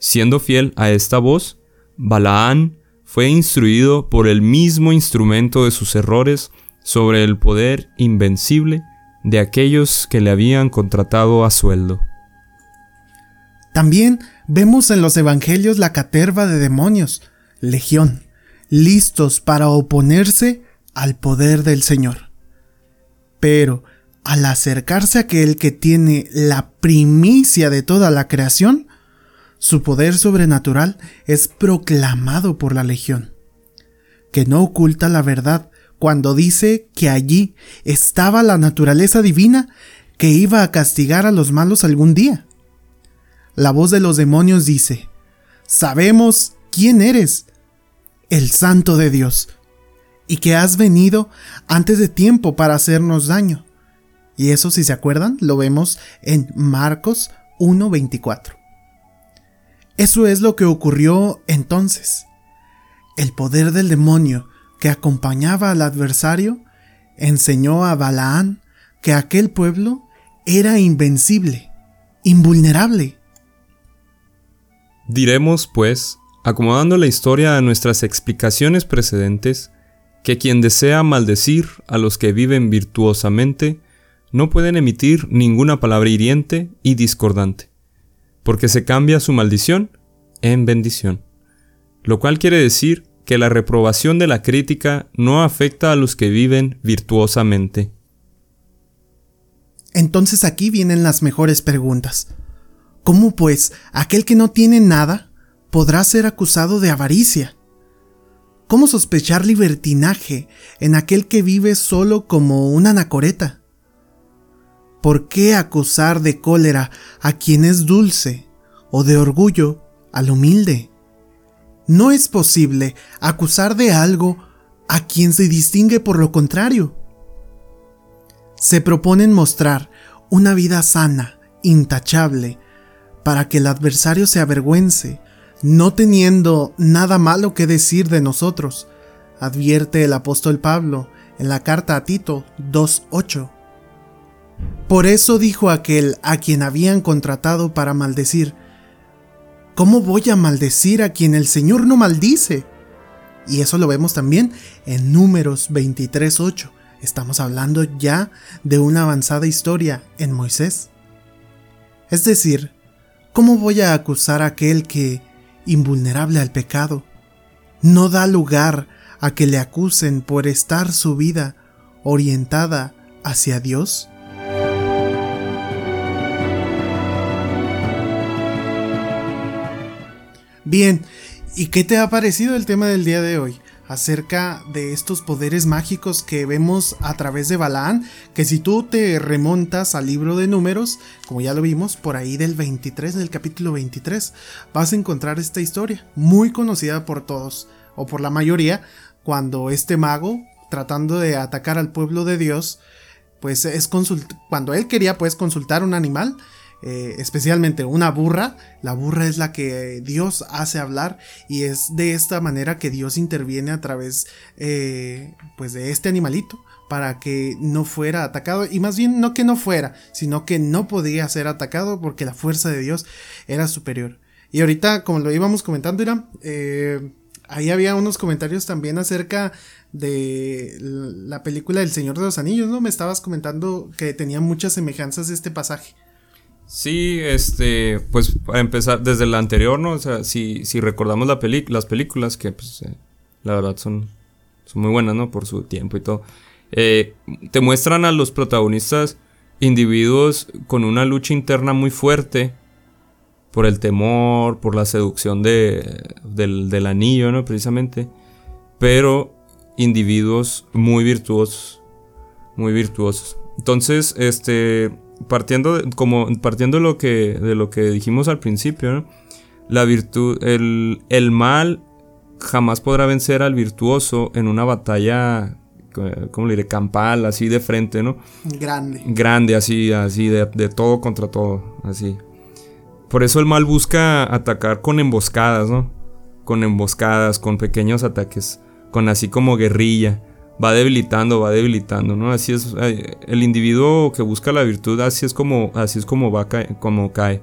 Siendo 0.00 0.40
fiel 0.40 0.72
a 0.74 0.90
esta 0.90 1.18
voz, 1.18 1.57
Balaán 1.98 2.78
fue 3.04 3.28
instruido 3.28 4.08
por 4.08 4.28
el 4.28 4.40
mismo 4.40 4.92
instrumento 4.92 5.64
de 5.64 5.72
sus 5.72 5.94
errores 5.96 6.52
sobre 6.82 7.24
el 7.24 7.38
poder 7.38 7.90
invencible 7.98 8.82
de 9.24 9.40
aquellos 9.40 10.06
que 10.08 10.20
le 10.20 10.30
habían 10.30 10.70
contratado 10.70 11.44
a 11.44 11.50
sueldo. 11.50 12.00
También 13.74 14.20
vemos 14.46 14.90
en 14.90 15.02
los 15.02 15.16
evangelios 15.16 15.78
la 15.78 15.92
caterva 15.92 16.46
de 16.46 16.58
demonios 16.58 17.22
legión, 17.60 18.22
listos 18.70 19.40
para 19.40 19.68
oponerse 19.68 20.62
al 20.94 21.16
poder 21.16 21.62
del 21.62 21.82
Señor. 21.82 22.30
Pero 23.40 23.84
al 24.24 24.44
acercarse 24.44 25.18
a 25.18 25.22
aquel 25.22 25.56
que 25.56 25.70
tiene 25.70 26.28
la 26.32 26.70
primicia 26.80 27.70
de 27.70 27.82
toda 27.82 28.10
la 28.10 28.28
creación, 28.28 28.87
su 29.58 29.82
poder 29.82 30.16
sobrenatural 30.16 30.98
es 31.26 31.48
proclamado 31.48 32.58
por 32.58 32.74
la 32.74 32.84
legión, 32.84 33.34
que 34.32 34.44
no 34.46 34.62
oculta 34.62 35.08
la 35.08 35.22
verdad 35.22 35.70
cuando 35.98 36.34
dice 36.34 36.88
que 36.94 37.08
allí 37.10 37.54
estaba 37.84 38.42
la 38.42 38.58
naturaleza 38.58 39.22
divina 39.22 39.68
que 40.16 40.30
iba 40.30 40.62
a 40.62 40.70
castigar 40.70 41.26
a 41.26 41.32
los 41.32 41.52
malos 41.52 41.84
algún 41.84 42.14
día. 42.14 42.46
La 43.54 43.70
voz 43.70 43.90
de 43.90 44.00
los 44.00 44.16
demonios 44.16 44.66
dice, 44.66 45.08
Sabemos 45.66 46.54
quién 46.70 47.02
eres, 47.02 47.46
el 48.30 48.50
santo 48.50 48.96
de 48.96 49.10
Dios, 49.10 49.48
y 50.26 50.38
que 50.38 50.54
has 50.54 50.76
venido 50.76 51.30
antes 51.66 51.98
de 51.98 52.08
tiempo 52.08 52.56
para 52.56 52.74
hacernos 52.74 53.26
daño. 53.26 53.64
Y 54.36 54.50
eso, 54.50 54.70
si 54.70 54.84
se 54.84 54.92
acuerdan, 54.92 55.36
lo 55.40 55.56
vemos 55.56 55.98
en 56.22 56.48
Marcos 56.54 57.30
1.24. 57.58 58.57
Eso 59.98 60.26
es 60.26 60.40
lo 60.40 60.56
que 60.56 60.64
ocurrió 60.64 61.42
entonces. 61.46 62.24
El 63.16 63.32
poder 63.32 63.72
del 63.72 63.88
demonio 63.88 64.48
que 64.80 64.88
acompañaba 64.88 65.70
al 65.72 65.82
adversario 65.82 66.60
enseñó 67.16 67.84
a 67.84 67.94
Balaán 67.96 68.62
que 69.02 69.12
aquel 69.12 69.50
pueblo 69.50 70.02
era 70.46 70.78
invencible, 70.78 71.70
invulnerable. 72.22 73.18
Diremos, 75.08 75.66
pues, 75.66 76.18
acomodando 76.44 76.96
la 76.96 77.06
historia 77.06 77.56
a 77.56 77.60
nuestras 77.60 78.02
explicaciones 78.02 78.84
precedentes, 78.84 79.72
que 80.22 80.38
quien 80.38 80.60
desea 80.60 81.02
maldecir 81.02 81.66
a 81.86 81.98
los 81.98 82.18
que 82.18 82.32
viven 82.32 82.70
virtuosamente 82.70 83.80
no 84.30 84.50
pueden 84.50 84.76
emitir 84.76 85.26
ninguna 85.30 85.80
palabra 85.80 86.08
hiriente 86.08 86.70
y 86.82 86.94
discordante, 86.94 87.70
porque 88.48 88.68
se 88.68 88.86
cambia 88.86 89.20
su 89.20 89.34
maldición 89.34 89.90
en 90.40 90.64
bendición, 90.64 91.22
lo 92.02 92.18
cual 92.18 92.38
quiere 92.38 92.56
decir 92.56 93.04
que 93.26 93.36
la 93.36 93.50
reprobación 93.50 94.18
de 94.18 94.26
la 94.26 94.40
crítica 94.40 95.10
no 95.12 95.44
afecta 95.44 95.92
a 95.92 95.96
los 95.96 96.16
que 96.16 96.30
viven 96.30 96.80
virtuosamente. 96.82 97.92
Entonces 99.92 100.44
aquí 100.44 100.70
vienen 100.70 101.02
las 101.02 101.22
mejores 101.22 101.60
preguntas. 101.60 102.28
¿Cómo 103.02 103.36
pues 103.36 103.74
aquel 103.92 104.24
que 104.24 104.34
no 104.34 104.50
tiene 104.50 104.80
nada 104.80 105.30
podrá 105.68 106.02
ser 106.02 106.24
acusado 106.24 106.80
de 106.80 106.88
avaricia? 106.88 107.54
¿Cómo 108.66 108.86
sospechar 108.86 109.44
libertinaje 109.44 110.48
en 110.80 110.94
aquel 110.94 111.28
que 111.28 111.42
vive 111.42 111.74
solo 111.74 112.26
como 112.26 112.70
una 112.70 112.90
anacoreta? 112.92 113.57
¿Por 115.00 115.28
qué 115.28 115.54
acusar 115.54 116.20
de 116.20 116.40
cólera 116.40 116.90
a 117.20 117.32
quien 117.32 117.64
es 117.64 117.86
dulce 117.86 118.46
o 118.90 119.04
de 119.04 119.16
orgullo 119.16 119.82
al 120.12 120.30
humilde? 120.30 120.90
No 121.86 122.10
es 122.10 122.28
posible 122.28 122.94
acusar 123.20 123.76
de 123.76 123.92
algo 123.92 124.36
a 124.88 125.06
quien 125.06 125.32
se 125.32 125.48
distingue 125.48 126.00
por 126.00 126.18
lo 126.18 126.32
contrario. 126.32 126.94
Se 128.56 128.80
proponen 128.80 129.32
mostrar 129.32 129.88
una 130.30 130.54
vida 130.54 130.82
sana, 130.82 131.38
intachable, 131.62 132.58
para 133.22 133.48
que 133.48 133.58
el 133.58 133.66
adversario 133.66 134.26
se 134.26 134.40
avergüence, 134.40 135.20
no 135.62 135.94
teniendo 135.94 136.74
nada 136.76 137.18
malo 137.18 137.54
que 137.54 137.66
decir 137.66 138.08
de 138.08 138.20
nosotros, 138.20 138.88
advierte 139.40 140.04
el 140.04 140.12
apóstol 140.12 140.58
Pablo 140.58 141.08
en 141.38 141.48
la 141.48 141.62
carta 141.62 141.94
a 141.94 142.04
Tito 142.04 142.44
2.8. 142.58 143.57
Por 144.88 145.06
eso 145.06 145.38
dijo 145.38 145.70
aquel 145.70 146.16
a 146.22 146.38
quien 146.38 146.62
habían 146.62 147.02
contratado 147.02 147.74
para 147.74 147.92
maldecir, 147.92 148.54
¿cómo 149.74 150.00
voy 150.00 150.30
a 150.30 150.36
maldecir 150.36 151.02
a 151.02 151.12
quien 151.12 151.34
el 151.34 151.46
Señor 151.46 151.86
no 151.86 151.96
maldice? 151.96 152.64
Y 153.46 153.60
eso 153.60 153.78
lo 153.78 153.86
vemos 153.86 154.14
también 154.14 154.52
en 154.86 155.12
números 155.12 155.70
23.8. 155.70 156.70
Estamos 157.02 157.38
hablando 157.38 157.84
ya 157.84 158.30
de 158.64 158.78
una 158.78 159.02
avanzada 159.02 159.46
historia 159.46 160.02
en 160.18 160.32
Moisés. 160.32 160.90
Es 162.10 162.24
decir, 162.24 162.72
¿cómo 163.32 163.58
voy 163.58 163.82
a 163.82 163.94
acusar 163.94 164.42
a 164.42 164.46
aquel 164.46 164.84
que, 164.84 165.22
invulnerable 165.66 166.40
al 166.40 166.50
pecado, 166.50 167.04
no 167.82 168.08
da 168.08 168.26
lugar 168.26 168.88
a 169.20 169.32
que 169.32 169.46
le 169.46 169.58
acusen 169.58 170.22
por 170.22 170.46
estar 170.46 170.92
su 170.92 171.14
vida 171.16 171.56
orientada 172.04 172.94
hacia 173.22 173.60
Dios? 173.60 174.08
Bien, 180.70 181.00
¿y 181.56 181.68
qué 181.68 181.82
te 181.82 181.96
ha 181.96 182.10
parecido 182.10 182.54
el 182.54 182.66
tema 182.66 182.88
del 182.88 183.02
día 183.02 183.22
de 183.22 183.38
hoy? 183.38 183.58
acerca 183.86 184.62
de 184.70 184.92
estos 184.92 185.22
poderes 185.22 185.64
mágicos 185.64 186.22
que 186.22 186.44
vemos 186.44 186.96
a 187.00 187.14
través 187.14 187.48
de 187.48 187.56
Balaán, 187.56 188.04
que 188.34 188.44
si 188.44 188.58
tú 188.58 188.82
te 188.82 189.18
remontas 189.18 189.94
al 189.94 190.04
libro 190.04 190.36
de 190.36 190.46
números, 190.46 190.98
como 191.26 191.40
ya 191.40 191.54
lo 191.54 191.62
vimos 191.62 191.96
por 191.96 192.16
ahí 192.16 192.36
del 192.36 192.54
23, 192.54 193.14
del 193.14 193.30
capítulo 193.30 193.72
23, 193.72 194.34
vas 194.74 194.92
a 194.92 194.96
encontrar 194.96 195.38
esta 195.38 195.62
historia, 195.62 196.06
muy 196.14 196.52
conocida 196.52 197.06
por 197.06 197.24
todos, 197.24 197.66
o 197.96 198.04
por 198.04 198.20
la 198.20 198.28
mayoría, 198.28 198.82
cuando 199.22 199.70
este 199.70 199.96
mago, 199.96 200.38
tratando 200.70 201.18
de 201.18 201.36
atacar 201.36 201.78
al 201.78 201.92
pueblo 201.92 202.26
de 202.26 202.36
Dios, 202.36 202.80
pues 203.40 203.64
es 203.64 203.88
cuando 203.88 204.74
él 204.74 204.86
quería 204.86 205.16
pues 205.16 205.34
consultar 205.34 205.82
un 205.82 205.94
animal, 205.94 206.36
eh, 206.82 207.16
especialmente 207.18 207.84
una 207.84 208.10
burra. 208.10 208.56
La 208.82 208.92
burra 208.92 209.26
es 209.26 209.38
la 209.38 209.52
que 209.52 210.00
Dios 210.00 210.44
hace 210.50 210.78
hablar 210.78 211.18
y 211.48 211.64
es 211.64 211.96
de 211.96 212.12
esta 212.12 212.40
manera 212.40 212.78
que 212.78 212.90
Dios 212.90 213.18
interviene 213.18 213.70
a 213.72 213.80
través 213.80 214.26
eh, 214.56 215.34
pues 215.56 215.72
de 215.72 215.90
este 215.90 216.08
animalito 216.08 216.64
para 216.88 217.18
que 217.18 217.56
no 217.60 217.84
fuera 217.84 218.24
atacado 218.24 218.66
y 218.70 218.80
más 218.80 218.96
bien 218.96 219.20
no 219.20 219.34
que 219.34 219.44
no 219.44 219.56
fuera, 219.56 219.94
sino 220.12 220.46
que 220.46 220.58
no 220.58 220.88
podía 220.88 221.28
ser 221.28 221.46
atacado 221.46 222.00
porque 222.00 222.24
la 222.24 222.34
fuerza 222.34 222.70
de 222.70 222.80
Dios 222.80 223.06
era 223.46 223.68
superior. 223.68 224.18
Y 224.50 224.60
ahorita, 224.60 225.04
como 225.04 225.18
lo 225.18 225.30
íbamos 225.30 225.62
comentando, 225.62 226.02
era, 226.02 226.30
eh, 226.42 227.12
ahí 227.48 227.70
había 227.70 227.94
unos 227.94 228.16
comentarios 228.16 228.64
también 228.64 228.96
acerca 228.96 229.52
de 229.92 230.78
la 230.80 231.42
película 231.42 231.82
El 231.82 231.90
Señor 231.90 232.16
de 232.16 232.24
los 232.24 232.38
Anillos, 232.38 232.68
¿no? 232.68 232.80
Me 232.80 232.88
estabas 232.88 233.20
comentando 233.20 233.90
que 233.98 234.14
tenía 234.14 234.40
muchas 234.40 234.72
semejanzas 234.72 235.28
este 235.28 235.50
pasaje. 235.50 235.94
Sí, 236.68 237.18
este, 237.22 237.98
pues 238.12 238.38
para 238.44 238.60
empezar, 238.60 239.02
desde 239.02 239.24
la 239.24 239.38
anterior, 239.38 239.78
¿no? 239.78 239.92
O 239.92 239.98
sea, 239.98 240.22
si, 240.22 240.66
si 240.66 240.80
recordamos 240.80 241.26
la 241.26 241.38
peli 241.38 241.64
las 241.68 241.86
películas, 241.86 242.36
que 242.36 242.52
pues 242.52 242.82
eh, 242.82 242.94
la 243.42 243.54
verdad 243.54 243.78
son, 243.78 244.06
son 244.66 244.82
muy 244.82 244.90
buenas, 244.90 245.14
¿no? 245.14 245.30
Por 245.30 245.46
su 245.46 245.62
tiempo 245.62 245.96
y 245.96 246.00
todo. 246.00 246.20
Eh, 246.70 247.14
te 247.50 247.62
muestran 247.62 248.04
a 248.04 248.12
los 248.12 248.30
protagonistas 248.30 249.16
individuos 249.60 250.48
con 250.66 250.84
una 250.84 251.06
lucha 251.06 251.32
interna 251.32 251.72
muy 251.72 251.88
fuerte 251.88 252.52
por 253.50 253.64
el 253.64 253.80
temor, 253.80 254.58
por 254.60 254.74
la 254.74 254.84
seducción 254.84 255.42
de, 255.42 256.04
del, 256.22 256.68
del 256.68 256.86
anillo, 256.86 257.32
¿no? 257.32 257.46
Precisamente. 257.46 258.10
Pero 258.78 259.34
individuos 259.78 260.66
muy 260.74 261.02
virtuosos. 261.02 261.80
Muy 262.56 262.74
virtuosos. 262.74 263.38
Entonces, 263.56 264.14
este 264.18 264.92
partiendo 265.26 265.78
de, 265.78 265.90
como 265.90 266.28
partiendo 266.40 266.78
de 266.78 266.82
lo 266.82 266.98
que 266.98 267.38
de 267.40 267.54
lo 267.54 267.70
que 267.70 267.82
dijimos 267.90 268.28
al 268.28 268.38
principio, 268.38 269.04
la 269.68 269.84
virtud 269.84 270.42
el, 270.42 271.02
el 271.08 271.30
mal 271.30 271.82
jamás 272.40 272.80
podrá 272.80 273.06
vencer 273.06 273.42
al 273.42 273.54
virtuoso 273.54 274.30
en 274.34 274.46
una 274.46 274.64
batalla 274.64 275.58
¿cómo 276.30 276.46
le 276.46 276.54
diré? 276.54 276.68
campal, 276.68 277.24
así 277.24 277.48
de 277.48 277.60
frente, 277.60 278.02
¿no? 278.02 278.18
Grande. 278.44 279.02
Grande, 279.06 279.56
así, 279.56 279.92
así, 279.92 280.28
de, 280.28 280.46
de, 280.46 280.68
todo 280.68 281.00
contra 281.00 281.28
todo, 281.28 281.76
así. 281.82 282.16
Por 283.08 283.24
eso 283.24 283.40
el 283.40 283.46
mal 283.46 283.64
busca 283.64 284.32
atacar 284.32 284.80
con 284.80 285.00
emboscadas, 285.00 285.68
¿no? 285.70 285.90
Con 286.44 286.62
emboscadas, 286.62 287.38
con 287.38 287.58
pequeños 287.58 288.04
ataques, 288.04 288.60
con 288.90 289.08
así 289.08 289.28
como 289.28 289.56
guerrilla 289.56 290.22
va 290.62 290.72
debilitando, 290.72 291.40
va 291.40 291.50
debilitando, 291.50 292.16
¿no? 292.16 292.32
Así 292.32 292.52
es, 292.52 292.74
el 293.26 293.42
individuo 293.42 294.12
que 294.12 294.22
busca 294.22 294.52
la 294.52 294.62
virtud, 294.62 295.00
así 295.00 295.24
es 295.24 295.34
como, 295.34 295.70
así 295.74 295.98
es 295.98 296.06
como 296.06 296.30
va 296.30 296.48
como 296.80 297.12
cae, 297.12 297.40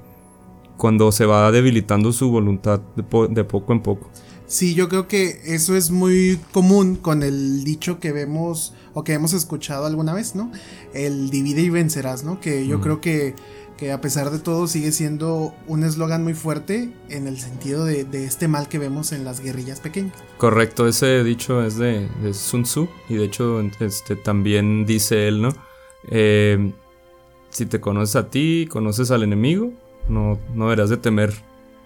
cuando 0.76 1.10
se 1.12 1.26
va 1.26 1.50
debilitando 1.50 2.12
su 2.12 2.30
voluntad 2.30 2.80
de, 2.96 3.44
poco 3.44 3.72
en 3.72 3.80
poco. 3.80 4.10
Sí, 4.46 4.74
yo 4.74 4.88
creo 4.88 5.08
que 5.08 5.40
eso 5.44 5.74
es 5.74 5.90
muy 5.90 6.38
común 6.52 6.94
con 6.96 7.24
el 7.24 7.64
dicho 7.64 7.98
que 7.98 8.12
vemos 8.12 8.74
o 8.94 9.02
que 9.02 9.12
hemos 9.12 9.32
escuchado 9.32 9.86
alguna 9.86 10.14
vez, 10.14 10.36
¿no? 10.36 10.52
El 10.94 11.30
divide 11.30 11.62
y 11.62 11.70
vencerás, 11.70 12.22
¿no? 12.22 12.38
Que 12.38 12.64
yo 12.66 12.80
creo 12.80 13.00
que 13.00 13.34
que 13.76 13.92
a 13.92 14.00
pesar 14.00 14.30
de 14.30 14.38
todo 14.38 14.66
sigue 14.66 14.90
siendo 14.90 15.54
un 15.66 15.84
eslogan 15.84 16.24
muy 16.24 16.34
fuerte 16.34 16.90
en 17.08 17.26
el 17.26 17.38
sentido 17.38 17.84
de, 17.84 18.06
este 18.24 18.48
mal 18.48 18.68
que 18.68 18.78
vemos 18.78 19.12
en 19.12 19.24
las 19.24 19.40
guerrillas 19.40 19.80
pequeñas. 19.80 20.14
Correcto, 20.38 20.88
ese 20.88 21.22
dicho 21.24 21.62
es 21.62 21.76
de, 21.76 22.08
Sun 22.32 22.62
Tzu 22.62 22.88
y 23.08 23.16
de 23.16 23.24
hecho 23.24 23.60
este, 23.80 24.16
también 24.16 24.86
dice 24.86 25.28
él, 25.28 25.42
¿no? 25.42 25.50
Eh, 26.08 26.72
si 27.50 27.66
te 27.66 27.80
conoces 27.80 28.16
a 28.16 28.30
ti, 28.30 28.66
conoces 28.70 29.10
al 29.10 29.22
enemigo, 29.22 29.72
no, 30.08 30.38
no 30.54 30.64
deberás 30.64 30.90
de 30.90 30.96
temer 30.96 31.34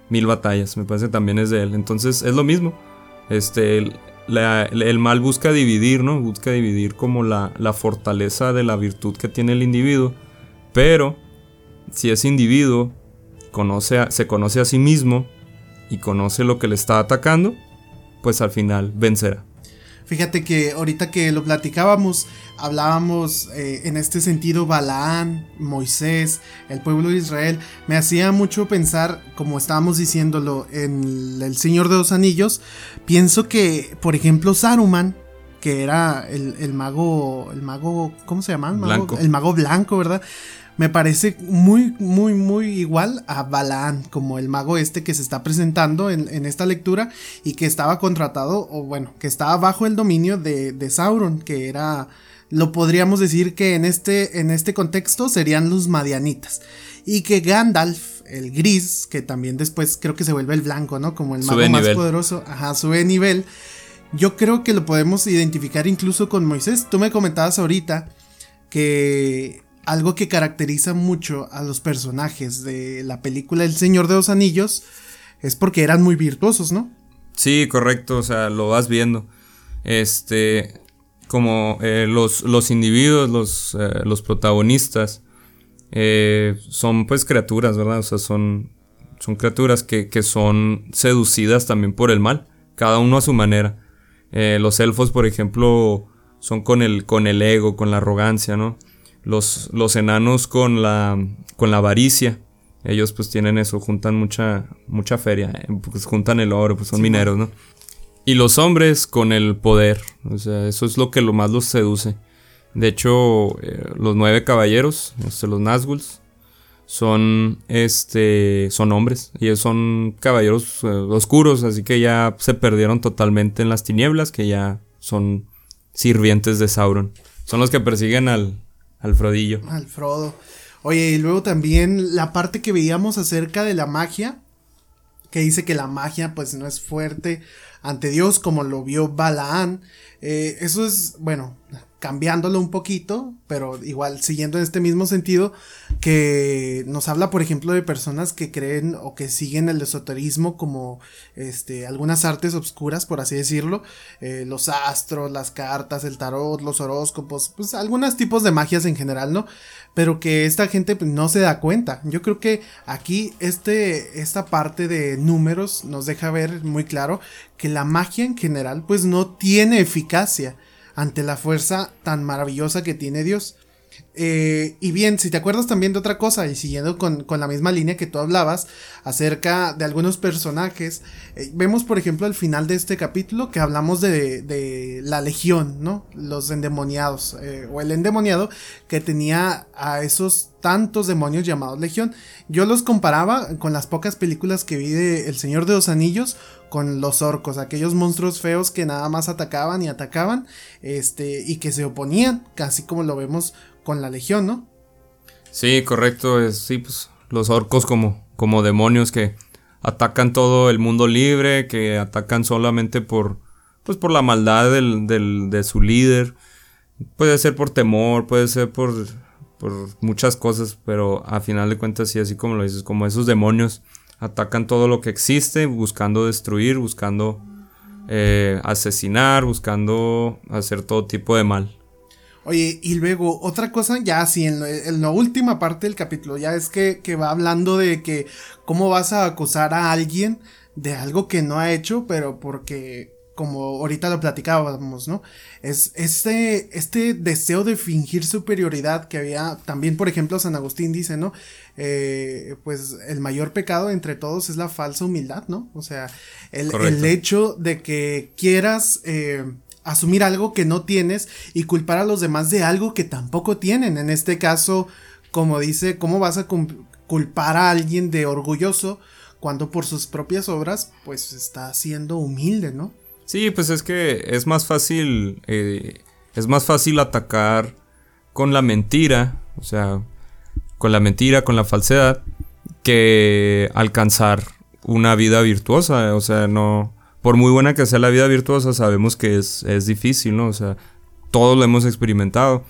mil 0.09 0.27
batallas, 0.27 0.77
me 0.77 0.85
parece 0.85 1.07
que 1.07 1.13
también 1.13 1.39
es 1.39 1.51
de 1.51 1.63
él. 1.63 1.75
Entonces 1.75 2.23
es 2.23 2.35
lo 2.35 2.45
mismo, 2.45 2.73
este, 3.31 3.79
el, 3.79 4.99
mal 4.99 5.21
busca 5.21 5.53
dividir, 5.53 6.05
¿no? 6.05 6.21
Busca 6.21 6.53
dividir 6.53 6.95
como 6.95 7.25
la, 7.25 7.53
la 7.59 7.73
fortaleza 7.73 8.53
de 8.53 8.63
la 8.63 8.77
virtud 8.77 9.17
que 9.17 9.29
tiene 9.29 9.53
el 9.53 9.63
individuo, 9.63 10.15
pero 10.73 11.17
si 11.91 12.11
ese 12.11 12.29
individuo 12.29 12.93
conoce 13.51 14.11
se 14.11 14.27
conoce 14.27 14.61
a 14.61 14.65
sí 14.65 14.79
mismo 14.79 15.27
y 15.91 15.99
conoce 15.99 16.45
lo 16.45 16.59
que 16.59 16.69
le 16.69 16.75
está 16.75 16.99
atacando, 16.99 17.55
pues 18.23 18.41
al 18.41 18.51
final 18.51 18.93
vencerá. 18.95 19.45
Fíjate 20.11 20.43
que 20.43 20.73
ahorita 20.73 21.13
que 21.13 21.31
lo 21.31 21.45
platicábamos, 21.45 22.27
hablábamos 22.59 23.49
eh, 23.55 23.83
en 23.85 23.97
este 23.97 24.21
sentido 24.21 24.67
Balaán, 24.67 25.47
Moisés, 25.61 26.41
el 26.69 26.81
pueblo 26.81 27.11
de 27.11 27.19
Israel. 27.19 27.61
Me 27.87 27.97
hacía 27.97 28.33
mucho 28.33 28.67
pensar, 28.67 29.23
como 29.37 29.57
estábamos 29.57 29.99
diciéndolo 29.99 30.67
en 30.73 31.41
El 31.41 31.57
Señor 31.57 31.89
de 31.89 31.95
los 31.95 32.11
Anillos, 32.11 32.61
pienso 33.07 33.49
que, 33.49 33.97
por 34.01 34.17
ejemplo, 34.17 34.53
Saruman, 34.53 35.17
que 35.61 35.85
era 35.85 36.27
el, 36.29 36.73
mago, 36.75 37.53
el 37.53 37.63
mago, 37.63 38.13
¿cómo 38.27 38.43
se 38.43 38.51
llama? 38.51 38.71
El 39.21 39.29
mago 39.29 39.53
blanco, 39.53 39.97
¿verdad? 39.97 40.23
Me 40.81 40.89
parece 40.89 41.37
muy, 41.41 41.95
muy, 41.99 42.33
muy 42.33 42.69
igual 42.69 43.23
a 43.27 43.43
Balaan, 43.43 44.03
como 44.05 44.39
el 44.39 44.49
mago 44.49 44.79
este 44.79 45.05
que 45.05 45.13
se 45.13 45.21
está 45.21 45.43
presentando 45.43 46.09
en, 46.09 46.47
esta 46.47 46.65
lectura 46.65 47.11
y 47.45 47.53
que 47.53 47.67
estaba 47.67 47.99
contratado, 47.99 48.67
o 48.71 48.85
bueno, 48.85 49.13
que 49.19 49.27
estaba 49.27 49.55
bajo 49.59 49.85
el 49.85 49.95
dominio 49.95 50.39
de, 50.39 50.89
Sauron, 50.89 51.41
que 51.41 51.69
era, 51.69 52.09
lo 52.49 52.73
podríamos 52.73 53.21
decir 53.21 53.55
que 53.55 53.75
en 53.75 53.85
este, 53.85 54.41
en 54.41 54.51
este 54.51 54.73
contexto 54.73 55.29
serían 55.29 55.69
los 55.69 55.87
Madianitas. 55.89 56.63
Y 57.05 57.25
que 57.25 57.41
Gandalf, 57.41 58.23
el 58.25 58.51
gris, 58.51 59.07
que 59.07 59.21
también 59.21 59.59
después 59.59 59.99
creo 60.01 60.15
que 60.15 60.25
se 60.25 60.33
vuelve 60.33 60.55
el 60.55 60.63
blanco, 60.63 60.99
¿no? 60.99 61.15
Como 61.15 61.37
el 61.37 61.45
mago 61.45 61.69
más 61.69 61.89
poderoso, 61.91 62.43
ajá, 62.47 62.75
sube 62.75 63.05
nivel. 63.05 63.45
Yo 64.15 64.35
creo 64.35 64.65
que 64.65 64.73
lo 64.73 64.87
podemos 64.87 65.27
identificar 65.27 65.87
incluso 65.87 66.31
con 66.31 66.47
Moisés. 66.47 66.87
Tú 66.91 66.99
me 66.99 67.11
comentabas 67.11 67.59
ahorita 67.59 68.09
que 68.71 69.69
algo 69.91 70.15
que 70.15 70.29
caracteriza 70.29 70.95
mucho 70.95 71.49
a 71.51 71.63
los 71.63 71.81
personajes 71.81 72.63
de 72.63 73.03
la 73.03 73.23
película 73.23 73.65
El 73.65 73.73
Señor 73.73 74.07
de 74.07 74.15
los 74.15 74.29
Anillos 74.29 74.85
es 75.41 75.57
porque 75.57 75.83
eran 75.83 76.01
muy 76.01 76.15
virtuosos, 76.15 76.71
¿no? 76.71 76.93
Sí, 77.35 77.67
correcto, 77.69 78.19
o 78.19 78.23
sea, 78.23 78.51
lo 78.51 78.69
vas 78.69 78.87
viendo. 78.87 79.27
Este, 79.83 80.81
como 81.27 81.79
eh, 81.81 82.07
los, 82.09 82.43
los, 82.43 82.71
individuos, 82.71 83.31
los, 83.31 83.77
eh, 83.81 84.03
los 84.05 84.23
protagonistas, 84.23 85.25
eh, 85.91 86.57
son 86.69 87.09
pues 87.09 87.25
criaturas, 87.25 87.77
¿verdad? 87.77 87.99
O 87.99 88.05
sea, 88.05 88.19
son, 88.19 88.71
son 89.19 89.35
criaturas 89.35 89.83
que, 89.83 90.09
que, 90.09 90.23
son 90.23 90.85
seducidas 90.93 91.67
también 91.67 91.95
por 91.95 92.13
el 92.13 92.21
mal, 92.21 92.47
cada 92.77 92.99
uno 92.99 93.17
a 93.17 93.23
su 93.23 93.33
manera. 93.33 93.79
los 94.31 94.79
elfos, 94.79 95.11
por 95.11 95.27
ejemplo, 95.27 96.07
son 96.39 96.63
con 96.63 96.81
el, 96.81 97.07
con 97.07 97.27
el 97.27 97.43
ego, 97.43 97.75
con 97.75 97.91
la 97.91 97.97
arrogancia, 97.97 98.57
¿no? 98.57 98.79
Los, 99.23 99.71
los 99.73 99.97
enanos 99.97 100.47
con 100.47 100.83
la, 100.83 101.19
con 101.57 101.71
la 101.71 101.79
avaricia. 101.79 102.39
Ellos 102.85 103.13
pues 103.13 103.29
tienen 103.29 103.59
eso, 103.59 103.79
juntan 103.79 104.15
mucha, 104.15 104.67
mucha 104.87 105.19
feria, 105.19 105.53
eh, 105.55 105.67
pues 105.83 106.07
juntan 106.07 106.41
el 106.41 106.53
oro, 106.53 106.77
pues 106.77 106.89
son 106.89 107.03
mineros, 107.03 107.37
¿no? 107.37 107.51
Y 108.25 108.35
los 108.35 108.59
hombres 108.59 109.07
con 109.07 109.33
el 109.33 109.57
poder, 109.57 110.01
o 110.25 110.39
sea, 110.39 110.67
eso 110.67 110.87
es 110.87 110.97
lo 110.97 111.11
que 111.11 111.21
lo 111.21 111.33
más 111.33 111.51
los 111.51 111.67
seduce. 111.67 112.17
De 112.75 112.89
hecho, 112.89 113.61
eh, 113.63 113.85
los 113.97 114.17
nueve 114.17 114.45
caballeros, 114.45 115.15
este, 115.27 115.47
los 115.47 115.61
Nazguls, 115.61 116.21
son, 116.87 117.59
este, 117.69 118.69
son 118.71 118.93
hombres. 118.93 119.33
Y 119.39 119.55
son 119.55 120.17
caballeros 120.19 120.83
eh, 120.83 120.89
oscuros, 120.89 121.63
así 121.63 121.83
que 121.83 122.01
ya 122.01 122.35
se 122.39 122.55
perdieron 122.55 123.01
totalmente 123.01 123.63
en 123.63 123.69
las 123.69 123.85
tinieblas, 123.85 124.33
que 124.33 124.49
ya 124.49 124.81
son 124.99 125.47
sirvientes 125.93 126.59
de 126.59 126.67
Sauron. 126.67 127.13
Son 127.45 127.61
los 127.61 127.71
que 127.71 127.79
persiguen 127.79 128.29
al, 128.29 128.55
al 129.01 129.15
Frodillo. 129.15 129.61
Al 129.69 129.87
Frodo. 129.87 130.35
Oye, 130.83 131.11
y 131.11 131.19
luego 131.19 131.43
también 131.43 132.15
la 132.15 132.33
parte 132.33 132.63
que 132.63 132.73
veíamos 132.73 133.19
acerca 133.19 133.65
de 133.65 133.75
la 133.75 133.87
magia, 133.87 134.39
que 135.31 135.41
dice 135.41 135.65
que 135.65 135.75
la 135.75 135.87
magia 135.87 136.35
pues 136.35 136.55
no 136.55 136.67
es 136.67 136.81
fuerte 136.81 137.43
ante 137.83 138.11
Dios 138.11 138.39
como 138.39 138.65
lo 138.65 138.83
vio 138.83 139.09
Balaán. 139.09 139.83
Eh, 140.21 140.59
eso 140.61 140.87
es, 140.87 141.17
bueno, 141.19 141.57
cambiándolo 142.01 142.59
un 142.59 142.71
poquito, 142.71 143.35
pero 143.47 143.79
igual 143.85 144.23
siguiendo 144.23 144.57
en 144.57 144.65
este 144.65 144.81
mismo 144.81 145.07
sentido, 145.07 145.53
que 146.01 146.83
nos 146.87 147.09
habla, 147.09 147.29
por 147.29 147.43
ejemplo, 147.43 147.75
de 147.75 147.83
personas 147.83 148.33
que 148.33 148.51
creen 148.51 148.97
o 149.01 149.15
que 149.15 149.29
siguen 149.29 149.69
el 149.69 149.83
esoterismo 149.83 150.57
como 150.57 150.99
este, 151.37 151.87
algunas 151.87 152.25
artes 152.25 152.55
obscuras, 152.55 153.05
por 153.05 153.21
así 153.21 153.37
decirlo, 153.37 153.83
eh, 154.23 154.45
los 154.47 154.71
astros, 154.71 155.31
las 155.31 155.51
cartas, 155.51 156.05
el 156.05 156.17
tarot, 156.17 156.63
los 156.63 156.81
horóscopos, 156.81 157.53
pues 157.55 157.75
algunos 157.75 158.17
tipos 158.17 158.43
de 158.43 158.51
magias 158.51 158.87
en 158.87 158.97
general, 158.97 159.35
¿no? 159.35 159.47
Pero 159.95 160.21
que 160.21 160.47
esta 160.47 160.69
gente 160.69 160.97
pues, 160.97 161.11
no 161.11 161.29
se 161.29 161.41
da 161.41 161.61
cuenta. 161.61 162.01
Yo 162.05 162.23
creo 162.23 162.41
que 162.41 162.63
aquí 162.87 163.35
este, 163.41 164.23
esta 164.23 164.47
parte 164.47 164.89
de 164.89 165.19
números 165.19 165.85
nos 165.85 166.07
deja 166.07 166.31
ver 166.31 166.65
muy 166.65 166.85
claro 166.85 167.21
que 167.59 167.69
la 167.69 167.85
magia 167.85 168.25
en 168.25 168.39
general 168.39 168.85
pues 168.87 169.05
no 169.05 169.35
tiene 169.35 169.81
eficacia 169.81 170.57
ante 170.95 171.23
la 171.23 171.37
fuerza 171.37 171.93
tan 172.03 172.25
maravillosa 172.25 172.83
que 172.83 172.95
tiene 172.95 173.25
Dios. 173.25 173.57
Eh, 174.15 174.77
y 174.81 174.93
bien, 174.93 175.19
si 175.19 175.31
te 175.31 175.37
acuerdas 175.37 175.67
también 175.67 175.93
de 175.93 175.99
otra 175.99 176.19
cosa, 176.19 176.47
y 176.47 176.55
siguiendo 176.55 176.99
con, 176.99 177.27
la 177.29 177.49
misma 177.49 177.73
línea 177.73 177.97
que 177.97 178.07
tú 178.07 178.19
hablabas 178.19 178.67
acerca 179.05 179.73
de 179.73 179.85
algunos 179.85 180.17
personajes, 180.17 181.03
eh, 181.37 181.51
vemos 181.55 181.85
por 181.85 181.99
ejemplo 181.99 182.27
al 182.27 182.35
final 182.35 182.67
de 182.67 182.75
este 182.75 182.97
capítulo 182.97 183.51
que 183.51 183.61
hablamos 183.61 184.01
de, 184.01 185.01
la 185.05 185.21
legión, 185.21 185.79
¿no? 185.81 186.07
Los 186.15 186.51
endemoniados, 186.51 187.37
eh, 187.41 187.69
o 187.71 187.81
el 187.81 187.93
endemoniado 187.93 188.51
que 188.89 189.01
tenía 189.01 189.67
a 189.75 190.03
esos 190.03 190.51
tantos 190.61 191.07
demonios 191.07 191.47
llamados 191.47 191.81
legión. 191.81 192.15
Yo 192.49 192.67
los 192.67 192.83
comparaba 192.83 193.59
con 193.59 193.73
las 193.73 193.87
pocas 193.87 194.17
películas 194.17 194.65
que 194.65 194.77
vi 194.77 194.91
de 194.91 195.29
El 195.29 195.39
Señor 195.39 195.67
de 195.67 195.75
los 195.75 195.89
Anillos 195.89 196.37
con 196.71 197.03
los 197.03 197.21
orcos, 197.21 197.59
aquellos 197.59 197.95
monstruos 197.95 198.41
feos 198.41 198.71
que 198.71 198.87
nada 198.87 199.09
más 199.11 199.29
atacaban 199.29 199.83
y 199.83 199.89
atacaban, 199.89 200.47
este, 200.81 201.45
y 201.47 201.57
que 201.57 201.73
se 201.73 201.85
oponían, 201.85 202.47
casi 202.55 202.85
como 202.85 203.03
lo 203.03 203.17
vemos 203.17 203.53
con 203.85 204.01
la 204.01 204.09
legión, 204.09 204.47
¿no? 204.47 204.67
Sí, 205.51 205.83
correcto, 205.85 206.41
es, 206.41 206.59
sí, 206.59 206.79
pues 206.79 207.11
los 207.29 207.51
orcos 207.51 207.85
como, 207.85 208.25
como 208.37 208.63
demonios 208.63 209.13
que 209.13 209.35
atacan 209.83 210.33
todo 210.33 210.71
el 210.71 210.79
mundo 210.79 211.07
libre, 211.07 211.67
que 211.67 211.99
atacan 211.99 212.45
solamente 212.45 213.01
por, 213.01 213.39
pues 213.83 213.99
por 213.99 214.11
la 214.11 214.23
maldad 214.23 214.71
del, 214.71 215.07
del, 215.07 215.51
de 215.51 215.65
su 215.65 215.81
líder, 215.81 216.35
puede 217.17 217.37
ser 217.39 217.57
por 217.57 217.71
temor, 217.71 218.27
puede 218.27 218.47
ser 218.49 218.71
por, 218.71 218.95
por 219.59 219.73
muchas 220.01 220.37
cosas, 220.37 220.79
pero 220.85 221.25
a 221.27 221.41
final 221.41 221.69
de 221.69 221.79
cuentas 221.79 222.11
sí, 222.11 222.19
así 222.19 222.37
como 222.37 222.55
lo 222.55 222.63
dices, 222.63 222.83
como 222.83 223.07
esos 223.07 223.27
demonios 223.27 223.83
atacan 224.21 224.67
todo 224.67 224.87
lo 224.87 225.01
que 225.01 225.11
existe, 225.11 225.67
buscando 225.67 226.27
destruir, 226.27 226.79
buscando 226.79 227.43
eh, 228.09 228.61
asesinar, 228.65 229.45
buscando 229.45 230.39
hacer 230.51 230.83
todo 230.83 231.07
tipo 231.07 231.37
de 231.37 231.45
mal. 231.45 231.77
Oye, 232.45 232.79
y 232.83 232.95
luego 232.95 233.41
otra 233.43 233.71
cosa, 233.71 233.99
ya 234.03 234.21
así 234.21 234.47
en, 234.47 235.01
la 235.01 235.11
última 235.11 235.59
parte 235.59 235.87
del 235.87 235.95
capítulo, 235.95 236.39
ya 236.39 236.55
es 236.55 236.69
que, 236.69 237.01
que, 237.03 237.17
va 237.17 237.31
hablando 237.31 237.77
de 237.77 238.03
que 238.03 238.27
cómo 238.65 238.89
vas 238.89 239.13
a 239.13 239.27
acusar 239.27 239.75
a 239.75 239.93
alguien 239.93 240.41
de 240.75 240.95
algo 240.95 241.29
que 241.29 241.43
no 241.43 241.59
ha 241.59 241.73
hecho, 241.73 242.07
pero 242.07 242.41
porque 242.41 243.20
como 243.41 243.63
ahorita 243.79 244.11
lo 244.11 244.21
platicábamos, 244.21 245.09
¿no? 245.09 245.23
Es 245.63 245.93
este, 245.95 246.77
este 246.77 247.15
deseo 247.15 247.65
de 247.65 247.75
fingir 247.75 248.27
superioridad 248.27 249.09
que 249.09 249.17
había, 249.17 249.57
también 249.65 249.97
por 249.97 250.11
ejemplo 250.11 250.39
San 250.39 250.57
Agustín 250.57 250.93
dice, 250.93 251.17
¿no? 251.17 251.33
Eh, 251.79 252.57
pues 252.65 252.99
el 253.09 253.21
mayor 253.21 253.55
pecado 253.55 253.89
entre 253.89 254.15
todos 254.15 254.51
es 254.51 254.59
la 254.59 254.69
falsa 254.69 255.07
humildad, 255.07 255.45
¿no? 255.49 255.71
O 255.73 255.81
sea, 255.81 256.11
el, 256.53 257.03
hecho 257.07 257.57
de 257.59 257.81
que 257.81 258.35
quieras... 258.37 259.01
Eh, 259.05 259.51
asumir 259.83 260.23
algo 260.23 260.53
que 260.53 260.67
no 260.67 260.85
tienes 260.85 261.29
y 261.55 261.65
culpar 261.65 261.97
a 261.97 262.05
los 262.05 262.21
demás 262.21 262.51
de 262.51 262.63
algo 262.63 262.93
que 262.93 263.03
tampoco 263.03 263.57
tienen. 263.57 263.97
En 263.97 264.11
este 264.11 264.37
caso, 264.37 264.89
como 265.31 265.59
dice, 265.59 265.97
¿cómo 265.97 266.19
vas 266.19 266.37
a 266.37 266.47
culpar 266.47 267.57
a 267.57 267.71
alguien 267.71 268.11
de 268.11 268.27
orgulloso 268.27 269.01
cuando 269.41 269.71
por 269.71 269.87
sus 269.87 270.07
propias 270.07 270.51
obras 270.51 270.93
pues 271.07 271.33
está 271.33 271.73
siendo 271.73 272.19
humilde, 272.19 272.73
¿no? 272.73 272.93
Sí, 273.31 273.53
pues 273.53 273.71
es 273.71 273.85
que 273.85 274.25
es 274.27 274.49
más 274.49 274.67
fácil, 274.67 275.41
eh, 275.47 276.01
es 276.35 276.49
más 276.49 276.65
fácil 276.65 276.99
atacar 276.99 277.77
con 278.33 278.53
la 278.53 278.61
mentira, 278.61 279.41
o 279.57 279.63
sea, 279.63 280.03
con 280.79 280.91
la 280.91 280.99
mentira, 280.99 281.43
con 281.43 281.55
la 281.55 281.63
falsedad, 281.63 282.25
que 282.83 283.71
alcanzar 283.73 284.43
una 284.83 285.15
vida 285.15 285.43
virtuosa. 285.43 286.17
O 286.17 286.21
sea, 286.21 286.49
no. 286.49 286.93
Por 287.23 287.37
muy 287.37 287.53
buena 287.53 287.73
que 287.75 287.87
sea 287.87 288.01
la 288.01 288.09
vida 288.09 288.27
virtuosa, 288.27 288.73
sabemos 288.73 289.15
que 289.15 289.39
es, 289.39 289.63
es 289.63 289.87
difícil, 289.87 290.37
¿no? 290.37 290.49
O 290.49 290.53
sea, 290.53 290.77
todos 291.31 291.57
lo 291.57 291.63
hemos 291.63 291.85
experimentado. 291.85 292.65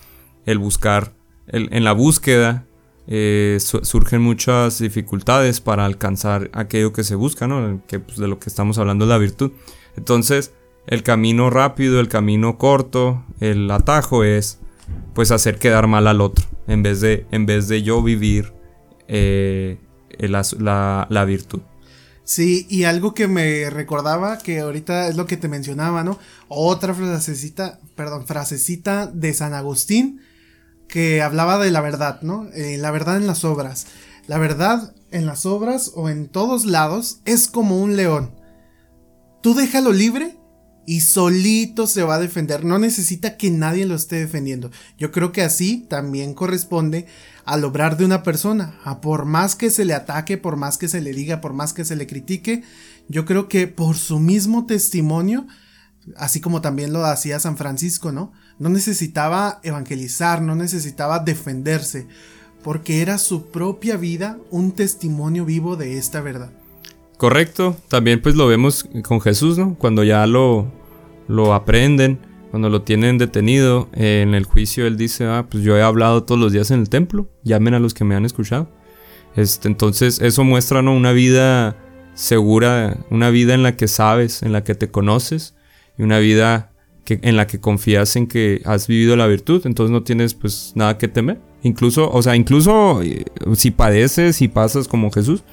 El 0.45 0.59
buscar, 0.59 1.15
el, 1.47 1.69
en 1.71 1.83
la 1.83 1.93
búsqueda, 1.93 2.67
eh, 3.07 3.57
surgen 3.59 4.21
muchas 4.21 4.77
dificultades 4.77 5.59
para 5.59 5.85
alcanzar 5.85 6.51
aquello 6.53 6.93
que 6.93 7.03
se 7.03 7.15
busca, 7.15 7.47
¿no? 7.47 7.81
Que 7.87 7.99
pues, 7.99 8.19
de 8.19 8.27
lo 8.27 8.37
que 8.37 8.47
estamos 8.47 8.77
hablando 8.77 9.05
es 9.05 9.09
la 9.09 9.17
virtud. 9.17 9.53
Entonces, 9.97 10.53
el 10.87 11.03
camino 11.03 11.49
rápido, 11.49 11.99
el 11.99 12.07
camino 12.07 12.57
corto, 12.57 13.23
el 13.39 13.69
atajo 13.69 14.23
es 14.23 14.59
pues 15.13 15.31
hacer 15.31 15.59
quedar 15.59 15.87
mal 15.87 16.07
al 16.07 16.21
otro, 16.21 16.45
en 16.67 16.83
vez 16.83 17.01
de, 17.01 17.25
en 17.31 17.45
vez 17.45 17.67
de 17.67 17.83
yo 17.83 18.01
vivir 18.01 18.53
eh, 19.07 19.77
la, 20.19 21.07
la, 21.09 21.25
virtud. 21.25 21.61
Sí, 22.23 22.65
y 22.69 22.83
algo 22.83 23.13
que 23.13 23.27
me 23.27 23.69
recordaba, 23.69 24.37
que 24.37 24.59
ahorita 24.59 25.07
es 25.07 25.15
lo 25.15 25.25
que 25.25 25.37
te 25.37 25.47
mencionaba, 25.47 26.03
¿no? 26.03 26.17
Otra 26.47 26.93
frasecita, 26.93 27.79
perdón, 27.95 28.25
frasecita 28.25 29.07
de 29.07 29.33
San 29.33 29.53
Agustín, 29.53 30.21
que 30.87 31.21
hablaba 31.21 31.57
de 31.57 31.71
la 31.71 31.81
verdad, 31.81 32.21
¿no? 32.21 32.47
Eh, 32.53 32.77
la 32.77 32.91
verdad 32.91 33.17
en 33.17 33.27
las 33.27 33.43
obras. 33.43 33.87
La 34.27 34.37
verdad 34.37 34.93
en 35.11 35.25
las 35.25 35.45
obras 35.45 35.91
o 35.95 36.09
en 36.09 36.27
todos 36.27 36.65
lados 36.65 37.19
es 37.25 37.47
como 37.47 37.81
un 37.81 37.97
león. 37.97 38.40
Tú 39.41 39.55
déjalo 39.55 39.91
libre 39.91 40.37
y 40.85 41.01
solito 41.01 41.87
se 41.87 42.03
va 42.03 42.15
a 42.15 42.19
defender. 42.19 42.63
No 42.65 42.79
necesita 42.79 43.37
que 43.37 43.49
nadie 43.49 43.85
lo 43.85 43.95
esté 43.95 44.17
defendiendo. 44.17 44.71
Yo 44.97 45.11
creo 45.11 45.31
que 45.31 45.41
así 45.41 45.85
también 45.89 46.33
corresponde 46.33 47.07
al 47.45 47.63
obrar 47.63 47.97
de 47.97 48.05
una 48.05 48.23
persona. 48.23 48.79
A 48.83 49.01
por 49.01 49.25
más 49.25 49.55
que 49.55 49.69
se 49.69 49.85
le 49.85 49.93
ataque, 49.93 50.37
por 50.37 50.57
más 50.57 50.77
que 50.77 50.87
se 50.87 51.01
le 51.01 51.13
diga, 51.13 51.41
por 51.41 51.53
más 51.53 51.73
que 51.73 51.85
se 51.85 51.95
le 51.95 52.07
critique, 52.07 52.63
yo 53.07 53.25
creo 53.25 53.47
que 53.47 53.67
por 53.67 53.97
su 53.97 54.19
mismo 54.19 54.65
testimonio, 54.65 55.47
así 56.17 56.39
como 56.39 56.61
también 56.61 56.93
lo 56.93 57.05
hacía 57.05 57.39
San 57.39 57.57
Francisco, 57.57 58.11
¿no? 58.11 58.31
No 58.59 58.69
necesitaba 58.69 59.59
evangelizar, 59.63 60.41
no 60.41 60.55
necesitaba 60.55 61.19
defenderse, 61.19 62.07
porque 62.63 63.01
era 63.01 63.17
su 63.17 63.49
propia 63.49 63.97
vida 63.97 64.37
un 64.51 64.71
testimonio 64.73 65.45
vivo 65.45 65.77
de 65.77 65.97
esta 65.97 66.21
verdad. 66.21 66.51
Correcto, 67.21 67.77
también 67.87 68.19
pues 68.19 68.33
lo 68.33 68.47
vemos 68.47 68.89
con 69.03 69.21
Jesús, 69.21 69.55
¿no? 69.55 69.75
Cuando 69.75 70.03
ya 70.03 70.25
lo, 70.25 70.71
lo 71.27 71.53
aprenden, 71.53 72.17
cuando 72.49 72.67
lo 72.67 72.81
tienen 72.81 73.19
detenido 73.19 73.89
en 73.93 74.33
el 74.33 74.43
juicio, 74.45 74.87
él 74.87 74.97
dice, 74.97 75.25
ah, 75.25 75.45
pues 75.47 75.63
yo 75.63 75.77
he 75.77 75.83
hablado 75.83 76.23
todos 76.23 76.41
los 76.41 76.51
días 76.51 76.71
en 76.71 76.79
el 76.79 76.89
templo, 76.89 77.29
llamen 77.43 77.75
a 77.75 77.79
los 77.79 77.93
que 77.93 78.05
me 78.05 78.15
han 78.15 78.25
escuchado. 78.25 78.71
Este, 79.35 79.67
entonces 79.67 80.19
eso 80.19 80.43
muestra 80.43 80.81
¿no? 80.81 80.95
una 80.95 81.11
vida 81.11 81.77
segura, 82.15 82.97
una 83.11 83.29
vida 83.29 83.53
en 83.53 83.61
la 83.61 83.77
que 83.77 83.87
sabes, 83.87 84.41
en 84.41 84.51
la 84.51 84.63
que 84.63 84.73
te 84.73 84.89
conoces, 84.89 85.53
y 85.99 86.01
una 86.01 86.17
vida 86.17 86.71
que, 87.05 87.19
en 87.21 87.37
la 87.37 87.45
que 87.45 87.59
confías 87.59 88.15
en 88.15 88.25
que 88.25 88.63
has 88.65 88.87
vivido 88.87 89.15
la 89.15 89.27
virtud, 89.27 89.61
entonces 89.65 89.91
no 89.91 90.01
tienes 90.01 90.33
pues 90.33 90.71
nada 90.73 90.97
que 90.97 91.07
temer. 91.07 91.39
Incluso, 91.61 92.09
o 92.09 92.23
sea, 92.23 92.35
incluso 92.35 93.03
eh, 93.03 93.25
si 93.53 93.69
padeces 93.69 94.41
y 94.41 94.47
pasas 94.47 94.87
como 94.87 95.11
Jesús, 95.11 95.43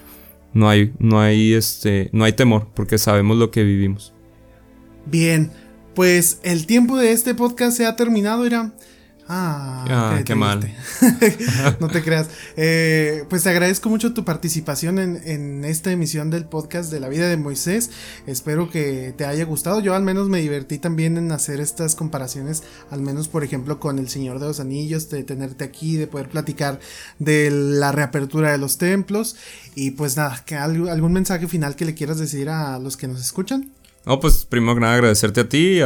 no 0.52 0.68
hay, 0.68 0.92
no 0.98 1.20
hay, 1.20 1.54
este, 1.54 2.10
no 2.12 2.24
hay 2.24 2.32
temor, 2.32 2.68
porque 2.74 2.98
sabemos 2.98 3.36
lo 3.36 3.50
que 3.50 3.62
vivimos. 3.62 4.14
Bien, 5.06 5.50
pues 5.94 6.40
el 6.42 6.66
tiempo 6.66 6.96
de 6.96 7.12
este 7.12 7.34
podcast 7.34 7.76
se 7.76 7.86
ha 7.86 7.96
terminado, 7.96 8.46
era. 8.46 8.72
Ah, 9.30 9.84
ah 9.88 10.22
qué, 10.24 10.34
mal. 10.34 10.74
no 11.80 11.88
te 11.88 12.02
creas. 12.02 12.30
Eh, 12.56 13.24
pues 13.28 13.42
te 13.42 13.50
agradezco 13.50 13.90
mucho 13.90 14.14
tu 14.14 14.24
participación 14.24 14.98
en, 14.98 15.20
en, 15.22 15.66
esta 15.66 15.92
emisión 15.92 16.30
del 16.30 16.46
podcast 16.46 16.90
de 16.90 16.98
la 16.98 17.10
vida 17.10 17.28
de 17.28 17.36
Moisés. 17.36 17.90
Espero 18.26 18.70
que 18.70 19.12
te 19.16 19.26
haya 19.26 19.44
gustado. 19.44 19.80
Yo 19.80 19.94
al 19.94 20.02
menos 20.02 20.30
me 20.30 20.40
divertí 20.40 20.78
también 20.78 21.18
en 21.18 21.30
hacer 21.30 21.60
estas 21.60 21.94
comparaciones, 21.94 22.62
al 22.90 23.02
menos 23.02 23.28
por 23.28 23.44
ejemplo 23.44 23.78
con 23.78 23.98
El 23.98 24.08
Señor 24.08 24.38
de 24.38 24.46
los 24.46 24.60
Anillos, 24.60 25.10
de 25.10 25.22
tenerte 25.24 25.62
aquí, 25.62 25.96
de 25.96 26.06
poder 26.06 26.30
platicar 26.30 26.80
de 27.18 27.50
la 27.50 27.92
reapertura 27.92 28.50
de 28.50 28.56
los 28.56 28.78
templos. 28.78 29.36
Y 29.74 29.90
pues 29.90 30.16
nada, 30.16 30.42
que 30.46 30.56
algún 30.56 31.12
mensaje 31.12 31.46
final 31.48 31.76
que 31.76 31.84
le 31.84 31.94
quieras 31.94 32.18
decir 32.18 32.48
a 32.48 32.78
los 32.78 32.96
que 32.96 33.08
nos 33.08 33.20
escuchan. 33.20 33.72
No, 34.06 34.20
pues 34.20 34.46
primero 34.46 34.74
que 34.74 34.80
nada 34.80 34.94
agradecerte 34.94 35.42
a 35.42 35.48
ti 35.50 35.82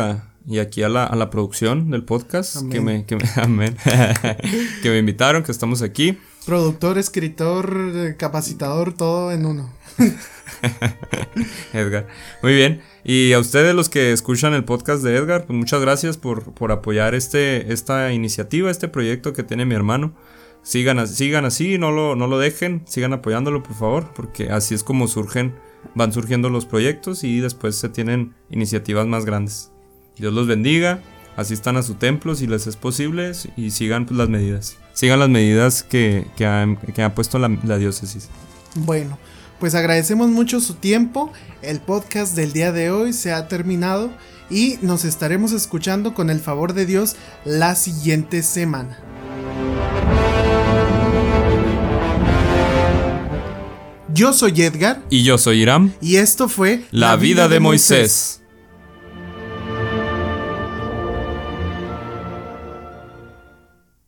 y 0.47 0.59
aquí 0.59 0.83
a 0.83 0.89
la, 0.89 1.05
a 1.05 1.17
la 1.17 1.31
producción 1.31 1.91
del 1.91 2.05
podcast 2.05 2.69
que 2.71 2.81
me, 2.81 3.05
que 3.07 3.17
me, 3.17 3.23
que 4.83 4.91
me 4.91 4.99
invitaron, 4.99 5.43
que 5.43 5.53
estamos 5.53 5.83
aquí. 5.83 6.19
Productor, 6.47 6.99
escritor, 6.99 8.17
capacitador, 8.17 8.95
todo 8.95 9.33
en 9.33 9.47
uno. 9.47 9.73
Edgar. 11.73 12.09
Muy 12.43 12.55
bien. 12.55 12.83
Y 13.05 13.33
a 13.33 13.39
ustedes 13.39 13.75
los 13.75 13.89
que 13.89 14.13
escuchan 14.13 14.55
el 14.55 14.65
podcast 14.65 15.03
de 15.03 15.17
Edgar, 15.17 15.47
pues 15.47 15.57
muchas 15.57 15.81
gracias 15.81 16.17
por, 16.17 16.53
por 16.55 16.73
apoyar 16.73 17.15
este, 17.15 17.73
esta 17.73 18.13
iniciativa, 18.13 18.71
este 18.71 18.89
proyecto 18.89 19.33
que 19.33 19.43
tiene 19.43 19.65
mi 19.67 19.75
hermano. 19.75 20.15
Sigan, 20.63 21.07
sigan 21.09 21.45
así, 21.45 21.79
no 21.79 21.91
lo, 21.91 22.15
no 22.17 22.27
lo 22.27 22.39
dejen, 22.39 22.83
sigan 22.87 23.13
apoyándolo 23.13 23.63
por 23.63 23.75
favor, 23.75 24.13
porque 24.15 24.51
así 24.51 24.75
es 24.75 24.85
como 24.85 25.09
surgen 25.09 25.55
van 25.95 26.13
surgiendo 26.13 26.49
los 26.49 26.67
proyectos 26.67 27.25
y 27.25 27.41
después 27.41 27.77
se 27.77 27.89
tienen 27.89 28.35
iniciativas 28.51 29.07
más 29.07 29.25
grandes. 29.25 29.73
Dios 30.19 30.33
los 30.33 30.47
bendiga, 30.47 31.01
asistan 31.37 31.77
a 31.77 31.83
su 31.83 31.95
templo 31.95 32.35
si 32.35 32.47
les 32.47 32.67
es 32.67 32.77
posible 32.77 33.33
y 33.57 33.71
sigan 33.71 34.07
pues, 34.07 34.19
las 34.19 34.29
medidas. 34.29 34.77
Sigan 34.93 35.19
las 35.19 35.31
medidas 35.31 35.83
que, 35.83 36.27
que, 36.37 36.45
ha, 36.45 37.15
puesto 37.15 37.39
la, 37.39 37.49
la 37.65 37.79
diócesis. 37.79 38.29
Bueno, 38.75 39.19
pues 39.59 39.75
agradecemos 39.75 40.29
mucho 40.29 40.61
su 40.61 40.75
tiempo. 40.75 41.33
El 41.63 41.81
podcast 41.81 42.37
del 42.37 42.53
día 42.53 42.73
de 42.73 42.91
hoy 42.91 43.15
se 43.15 43.33
ha 43.33 43.49
terminado 43.49 44.11
y 44.51 44.79
nos 44.83 45.05
estaremos 45.07 45.53
escuchando 45.53 46.13
con 46.13 46.29
el 46.29 46.41
favor 46.41 46.75
de 46.75 46.85
Dios 46.85 47.17
la 47.45 47.75
siguiente 47.75 48.43
semana. 48.43 48.99
Yo 54.13 54.35
soy 54.35 54.61
Edgar. 54.61 55.01
Y 55.09 55.23
yo 55.23 55.39
soy 55.39 55.63
Iram. 55.63 55.91
Y 56.03 56.17
esto 56.17 56.51
fue 56.51 56.85
La, 56.91 57.17
vida, 57.17 57.49
de, 57.49 57.61
Moisés. 57.61 58.42